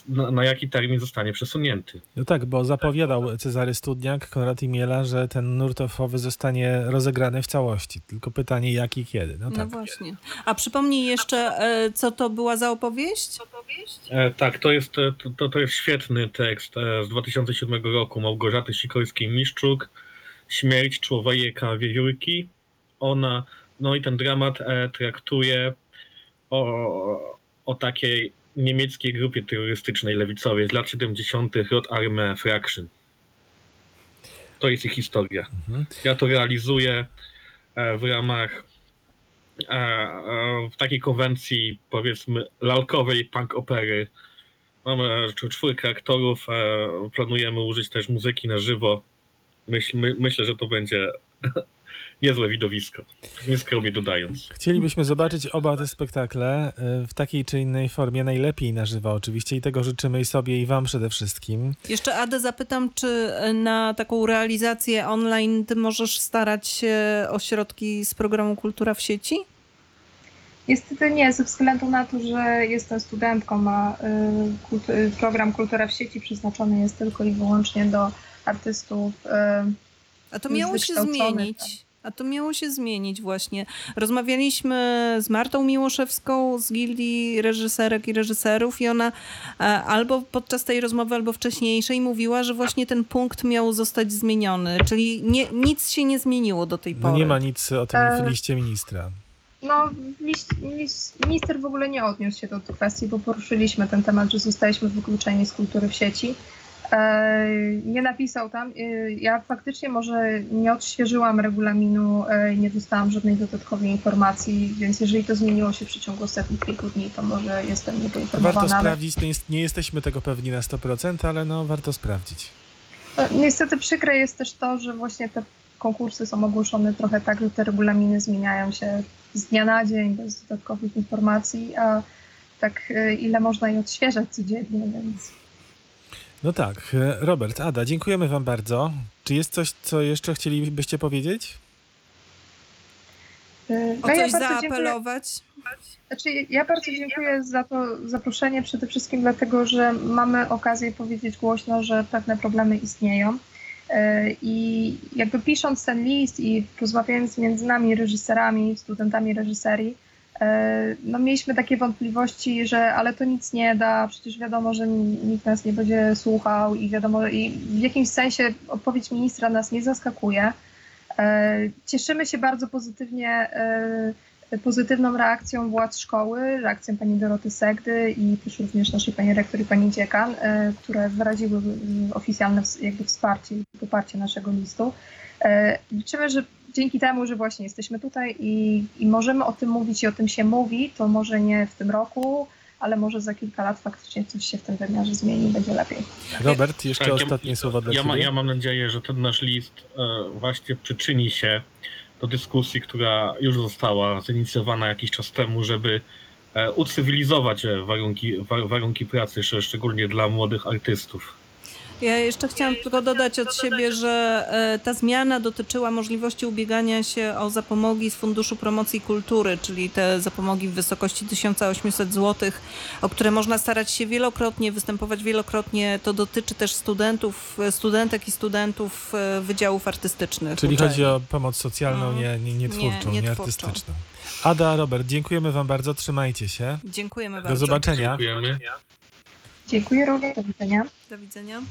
na, 0.08 0.30
na 0.30 0.44
jaki 0.44 0.68
termin 0.68 1.00
zostanie 1.00 1.32
przesunięty. 1.32 2.00
No 2.16 2.24
tak, 2.24 2.44
bo 2.44 2.64
zapowiadał 2.64 3.36
Cezary 3.36 3.74
Studniak, 3.74 4.30
Konrad 4.30 4.62
Imiela, 4.62 5.04
że 5.04 5.28
ten 5.28 5.56
nurt 5.56 5.80
ofowy 5.80 6.18
zostanie 6.18 6.82
rozegrany 6.86 7.42
w 7.42 7.46
całości. 7.46 8.00
Tylko 8.06 8.30
pytanie, 8.30 8.72
jak 8.72 8.98
i 8.98 9.06
kiedy. 9.06 9.38
No 9.38 9.50
No 9.50 9.56
tak. 9.56 9.68
właśnie. 9.68 10.16
A 10.44 10.54
przypomnij 10.54 11.06
jeszcze, 11.06 11.36
e, 11.36 11.92
co 11.92 12.10
to 12.10 12.30
była 12.30 12.56
za 12.56 12.70
opowieść? 12.70 13.38
E, 14.10 14.30
tak, 14.30 14.58
to 14.58 14.72
jest, 14.72 14.98
e, 14.98 15.12
to, 15.36 15.48
to 15.48 15.58
jest 15.58 15.74
świetny 15.74 16.28
tekst 16.28 16.76
e, 16.76 17.04
z 17.04 17.08
2007 17.08 17.82
roku 17.84 18.20
Małgorzaty 18.20 18.72
Sikorskiej-Miszczuk, 18.72 19.88
Śmierć 20.48 21.00
człowieka 21.00 21.76
wiewiórki. 21.76 22.48
Ona, 23.00 23.44
no 23.80 23.94
i 23.94 24.02
ten 24.02 24.16
dramat 24.16 24.60
e, 24.60 24.88
traktuje 24.88 25.74
o, 26.50 27.38
o 27.66 27.74
takiej 27.74 28.32
niemieckiej 28.59 29.12
grupie 29.12 29.42
terrorystycznej 29.42 30.14
lewicowej 30.14 30.68
z 30.68 30.73
lat 30.73 30.90
70. 30.90 31.57
Rot 31.71 31.87
Arme 31.90 32.37
Fraction. 32.37 32.88
To 34.59 34.68
jest 34.68 34.85
ich 34.85 34.92
historia. 34.92 35.47
Mhm. 35.68 35.87
Ja 36.05 36.14
to 36.14 36.27
realizuję 36.27 37.07
e, 37.75 37.99
w 37.99 38.05
ramach 38.05 38.64
e, 39.68 39.73
e, 39.73 40.68
w 40.73 40.77
takiej 40.77 41.01
konwencji 41.01 41.79
powiedzmy 41.90 42.44
lalkowej 42.61 43.25
punk 43.25 43.55
opery. 43.55 44.09
Mamy 44.85 45.29
cz- 45.29 45.49
czwórkę 45.49 45.88
aktorów, 45.88 46.47
planujemy 47.14 47.61
użyć 47.61 47.88
też 47.88 48.09
muzyki 48.09 48.49
na 48.49 48.59
żywo. 48.59 49.03
Myśl, 49.68 49.97
my, 49.97 50.16
myślę, 50.18 50.44
że 50.44 50.57
to 50.57 50.66
będzie 50.66 51.09
niezłe 52.22 52.48
widowisko. 52.48 53.02
Nieskromnie 53.48 53.92
dodając. 53.92 54.48
Chcielibyśmy 54.54 55.04
zobaczyć 55.04 55.46
oba 55.46 55.76
te 55.76 55.87
spektakle 55.88 56.72
y, 57.02 57.06
w 57.06 57.14
takiej 57.14 57.44
czy 57.44 57.61
innej 57.61 57.88
formie, 57.88 58.24
najlepiej 58.24 58.72
na 58.72 58.87
żywo 58.87 59.12
oczywiście 59.12 59.56
i 59.56 59.61
tego 59.61 59.84
życzymy 59.84 60.20
i 60.20 60.24
sobie 60.24 60.61
i 60.61 60.66
wam 60.66 60.84
przede 60.84 61.11
wszystkim. 61.11 61.74
Jeszcze 61.88 62.14
Adę 62.14 62.40
zapytam, 62.40 62.90
czy 62.94 63.08
e, 63.34 63.52
na 63.52 63.94
taką 63.94 64.26
realizację 64.26 65.08
online 65.08 65.64
ty 65.64 65.76
możesz 65.76 66.18
starać 66.18 66.68
się 66.68 66.96
o 67.30 67.38
środki 67.38 68.04
z 68.04 68.14
programu 68.14 68.56
Kultura 68.56 68.94
w 68.94 69.00
sieci? 69.00 69.37
Niestety 70.68 71.11
nie, 71.11 71.32
ze 71.32 71.44
względu 71.44 71.90
na 71.90 72.04
to, 72.04 72.18
że 72.20 72.66
jestem 72.66 73.00
studentką, 73.00 73.70
a 73.70 73.96
y, 74.88 74.92
y, 74.92 75.11
program 75.20 75.52
Kultura 75.52 75.87
w 75.87 75.92
sieci 75.92 76.20
przeznaczony 76.20 76.80
jest 76.80 76.98
tylko 76.98 77.24
i 77.24 77.32
wyłącznie 77.32 77.84
do 77.84 78.11
artystów. 78.44 79.12
y, 79.26 79.28
A 80.30 80.38
to 80.38 80.48
miało 80.48 80.78
się 80.78 80.94
wykształcony, 80.94 81.32
zmienić. 81.32 81.88
A 82.02 82.11
to 82.11 82.24
miało 82.24 82.52
się 82.52 82.70
zmienić 82.70 83.22
właśnie. 83.22 83.66
Rozmawialiśmy 83.96 85.16
z 85.20 85.30
Martą 85.30 85.64
Miłoszewską 85.64 86.58
z 86.58 86.72
Gildii 86.72 87.42
Reżyserek 87.42 88.08
i 88.08 88.12
Reżyserów 88.12 88.80
i 88.80 88.88
ona 88.88 89.12
e, 89.61 89.64
albo 89.64 90.22
podczas 90.32 90.64
tej 90.64 90.80
rozmowy, 90.80 91.14
albo 91.14 91.32
wcześniejszej 91.32 92.00
mówiła, 92.00 92.42
że 92.42 92.54
właśnie 92.54 92.87
ten 92.87 93.04
punkt 93.04 93.44
miał 93.44 93.72
zostać 93.72 94.12
zmieniony. 94.12 94.78
Czyli 94.88 95.22
nie, 95.22 95.46
nic 95.52 95.90
się 95.90 96.04
nie 96.04 96.18
zmieniło 96.18 96.66
do 96.66 96.78
tej 96.78 96.94
pory. 96.94 97.12
No 97.12 97.18
nie 97.18 97.26
ma 97.26 97.38
nic 97.38 97.72
o 97.72 97.87
tym 97.87 98.00
w 98.00 98.26
E, 98.26 98.30
liście 98.30 98.56
ministra. 98.56 99.11
No, 99.62 99.90
liść, 100.20 100.46
liść, 100.62 101.12
minister 101.26 101.61
w 101.61 101.64
ogóle 101.64 101.88
nie 101.88 102.04
odniósł 102.04 102.40
się 102.40 102.48
do 102.48 102.61
tej 102.61 102.74
kwestii, 102.74 103.08
bo 103.08 103.18
poruszyliśmy 103.18 103.88
ten 103.88 104.02
temat, 104.02 104.30
że 104.32 104.38
zostaliśmy 104.38 104.88
wykluczeni 104.88 105.46
z 105.46 105.52
kultury 105.52 105.88
w 105.88 105.94
sieci. 105.94 106.34
E, 106.92 107.48
nie 107.85 108.03
napisał 108.03 108.51
tam. 108.51 108.72
E, 108.77 109.11
ja 109.11 109.40
faktycznie 109.40 109.88
może 109.88 110.40
nie 110.53 110.72
odświeżyłam 110.72 111.40
regulaminu, 111.40 112.24
e, 112.29 112.57
nie 112.57 112.70
dostałam 112.70 113.11
żadnej 113.11 113.37
dodatkowej 113.37 113.90
informacji, 113.90 114.74
więc 114.79 115.01
jeżeli 115.01 115.24
to 115.24 115.35
zmieniło 115.35 115.72
się 115.72 115.85
w 115.85 115.88
przeciągu 115.88 116.24
ostatnich 116.24 116.61
kilku 116.61 116.90
dni, 116.90 117.11
to 117.11 117.22
może 117.22 117.64
jestem 117.64 118.03
niepoinformowana. 118.03 118.61
Warto 118.61 118.79
sprawdzić, 118.79 119.16
nie, 119.16 119.29
jest, 119.29 119.51
nie 119.51 119.61
jesteśmy 119.61 120.03
tego 120.03 120.20
pewni 120.20 120.51
na 120.51 120.61
100%, 120.61 121.29
ale 121.29 121.44
no 121.44 121.64
warto 121.64 121.92
sprawdzić. 121.92 122.51
Niestety 123.31 123.77
przykre 123.77 124.16
jest 124.16 124.38
też 124.38 124.53
to, 124.53 124.79
że 124.79 124.92
właśnie 124.92 125.29
te 125.29 125.42
konkursy 125.79 126.27
są 126.27 126.44
ogłoszone 126.44 126.94
trochę 126.94 127.20
tak, 127.20 127.40
że 127.40 127.51
te 127.51 127.64
regulaminy 127.64 128.20
zmieniają 128.20 128.72
się 128.72 129.03
z 129.35 129.44
dnia 129.44 129.64
na 129.64 129.85
dzień, 129.85 130.14
bez 130.14 130.42
dodatkowych 130.42 130.96
informacji, 130.96 131.77
a 131.77 132.03
tak 132.61 132.92
ile 133.18 133.40
można 133.40 133.68
je 133.68 133.81
odświeżać 133.81 134.29
codziennie, 134.31 134.81
więc 134.94 135.33
No 136.42 136.53
tak, 136.53 136.77
e, 136.94 137.16
Robert, 137.20 137.61
Ada, 137.61 137.85
dziękujemy 137.85 138.29
wam 138.29 138.44
bardzo. 138.44 138.92
Czy 139.24 139.35
jest 139.35 139.53
coś, 139.53 139.72
co 139.83 140.01
jeszcze 140.01 140.35
chcielibyście 140.35 140.98
powiedzieć? 140.98 141.59
O 143.70 143.72
no 144.09 144.14
ja 144.14 144.22
coś 144.22 144.33
bardzo 144.33 144.48
dziękuję. 144.48 144.70
zaapelować? 144.70 145.24
Znaczy, 146.09 146.31
ja 146.51 146.64
bardzo 146.64 146.90
dziękuję 146.90 147.44
za 147.44 147.64
to 147.64 148.09
zaproszenie, 148.09 148.62
przede 148.62 148.87
wszystkim 148.87 149.20
dlatego, 149.20 149.66
że 149.66 149.92
mamy 149.92 150.48
okazję 150.48 150.92
powiedzieć 150.92 151.37
głośno, 151.37 151.83
że 151.83 152.05
pewne 152.11 152.37
problemy 152.37 152.77
istnieją. 152.77 153.38
E, 153.90 154.31
I 154.42 154.96
jakby 155.16 155.38
pisząc 155.38 155.85
ten 155.85 156.05
list 156.05 156.40
i 156.40 156.66
rozmawiając 156.81 157.38
między 157.38 157.66
nami, 157.66 157.94
reżyserami, 157.94 158.77
studentami 158.77 159.35
reżyserii, 159.35 159.96
no 161.05 161.18
mieliśmy 161.18 161.55
takie 161.55 161.77
wątpliwości, 161.77 162.66
że 162.66 162.94
ale 162.94 163.12
to 163.14 163.24
nic 163.24 163.53
nie 163.53 163.77
da, 163.77 164.09
przecież 164.09 164.38
wiadomo, 164.38 164.74
że 164.74 164.87
nikt 165.24 165.46
nas 165.46 165.64
nie 165.64 165.72
będzie 165.72 166.16
słuchał 166.16 166.74
i 166.74 166.88
wiadomo, 166.88 167.27
i 167.27 167.51
w 167.51 167.79
jakimś 167.79 168.09
sensie 168.09 168.55
odpowiedź 168.68 169.11
ministra 169.11 169.51
nas 169.51 169.72
nie 169.72 169.83
zaskakuje. 169.83 170.53
E, 171.18 171.59
Cieszymy 171.87 172.27
się 172.27 172.38
bardzo 172.38 172.68
pozytywnie 172.68 173.31
e, 173.31 174.59
pozytywną 174.64 175.16
reakcją 175.16 175.70
władz 175.70 175.98
szkoły, 175.98 176.61
reakcją 176.61 176.96
pani 176.96 177.18
Doroty 177.18 177.51
Segdy 177.51 178.11
i 178.11 178.37
też 178.37 178.59
również 178.59 178.92
naszej 178.92 179.14
pani 179.14 179.35
rektor 179.35 179.61
i 179.61 179.64
pani 179.64 179.90
dziekan, 179.90 180.35
e, 180.40 180.72
które 180.83 181.09
wyraziły 181.09 181.61
oficjalne 182.14 182.62
jakby 182.81 183.05
wsparcie 183.05 183.55
i 183.55 183.64
poparcie 183.81 184.18
naszego 184.18 184.51
listu. 184.51 184.92
E, 185.42 185.79
Liczymy, 185.92 186.31
że 186.31 186.44
dzięki 186.78 186.98
temu, 187.00 187.26
że 187.26 187.36
właśnie 187.36 187.64
jesteśmy 187.64 187.98
tutaj 188.00 188.36
i, 188.40 188.84
i 188.98 189.06
możemy 189.06 189.44
o 189.44 189.52
tym 189.52 189.68
mówić 189.70 190.02
i 190.02 190.06
o 190.06 190.12
tym 190.12 190.28
się 190.28 190.44
mówi, 190.44 190.90
to 190.98 191.08
może 191.08 191.40
nie 191.40 191.66
w 191.66 191.74
tym 191.74 191.90
roku, 191.90 192.48
ale 192.80 192.96
może 192.96 193.20
za 193.20 193.34
kilka 193.34 193.64
lat 193.64 193.80
faktycznie 193.80 194.24
coś 194.24 194.44
się 194.44 194.58
w 194.58 194.62
tym 194.62 194.76
wymiarze 194.76 195.14
zmieni 195.14 195.48
i 195.48 195.52
będzie 195.52 195.74
lepiej. 195.74 195.98
Robert, 196.40 196.84
jeszcze 196.84 197.04
Tak, 197.04 197.08
ja- 197.18 197.24
ostatnie 197.24 197.56
słowa 197.56 197.80
dla 197.80 197.92
Ja, 197.92 198.02
ma, 198.04 198.12
ciebie. 198.14 198.24
ja 198.24 198.32
mam 198.32 198.46
nadzieję, 198.46 198.90
że 198.90 199.00
ten 199.00 199.20
nasz 199.20 199.42
list 199.42 199.72
e, 199.96 200.30
właśnie 200.38 200.76
przyczyni 200.76 201.30
się 201.30 201.62
do 202.20 202.26
dyskusji, 202.26 202.80
która 202.80 203.34
już 203.40 203.56
została 203.56 204.20
zainicjowana 204.20 204.86
jakiś 204.86 205.10
czas 205.10 205.32
temu, 205.32 205.64
żeby 205.64 206.00
e, 206.54 206.72
ucywilizować 206.72 207.64
e, 207.64 207.82
warunki, 207.82 208.38
wa, 208.38 208.66
warunki 208.66 209.06
pracy, 209.06 209.40
szcz- 209.40 209.62
szczególnie 209.62 210.08
dla 210.08 210.28
młodych 210.28 210.66
artystów. 210.66 211.34
Ja 212.00 212.16
jeszcze 212.16 212.48
chciałam 212.48 212.74
tylko 212.76 213.02
dodać 213.02 213.38
od 213.38 213.54
siebie, 213.56 213.92
że 213.92 214.44
e, 214.74 214.78
ta 214.78 214.94
zmiana 214.94 215.40
dotyczyła 215.40 215.90
możliwości 215.90 216.46
ubiegania 216.46 217.02
się 217.02 217.34
o 217.38 217.50
zapomogi 217.50 218.11
z 218.11 218.14
Funduszu 218.14 218.56
Promocji 218.56 219.00
Kultury, 219.00 219.58
czyli 219.62 219.90
te 219.90 220.20
zapomogi 220.20 220.68
w 220.68 220.72
wysokości 220.72 221.26
1800 221.26 222.14
zł, 222.14 222.50
o 223.02 223.08
które 223.08 223.30
można 223.30 223.58
starać 223.58 223.90
się 223.90 224.06
wielokrotnie, 224.06 224.72
występować 224.72 225.22
wielokrotnie. 225.22 225.98
To 226.02 226.12
dotyczy 226.12 226.54
też 226.54 226.72
studentów, 226.72 227.58
studentek 227.70 228.28
i 228.28 228.30
studentów 228.30 229.14
e, 229.14 229.40
wydziałów 229.40 229.88
artystycznych. 229.88 230.58
Czyli 230.58 230.74
uczelni. 230.74 230.90
chodzi 230.92 231.04
o 231.04 231.20
pomoc 231.28 231.56
socjalną, 231.56 232.12
No. 232.12 232.18
nie, 232.20 232.38
nie, 232.38 232.54
nie 232.54 232.68
twórczą, 232.68 233.11
Nie, 233.11 233.12
nie, 233.12 233.28
nie 233.28 233.34
twórczą. 233.34 233.42
artystyczną. 233.42 233.94
Ada, 234.42 234.76
Robert, 234.76 235.06
dziękujemy 235.06 235.52
wam 235.52 235.66
bardzo, 235.66 235.94
trzymajcie 235.94 236.48
się. 236.48 236.78
Dziękujemy 236.84 237.37
Do 237.37 237.42
bardzo. 237.42 237.66
zobaczenia. 237.66 238.16
Dziękujemy. 238.20 238.58
Dziękuję 239.68 240.06
również, 240.06 240.37
do 240.37 240.42
widzenia. 240.42 240.82
Do 241.11 241.18
widzenia. 241.18 241.61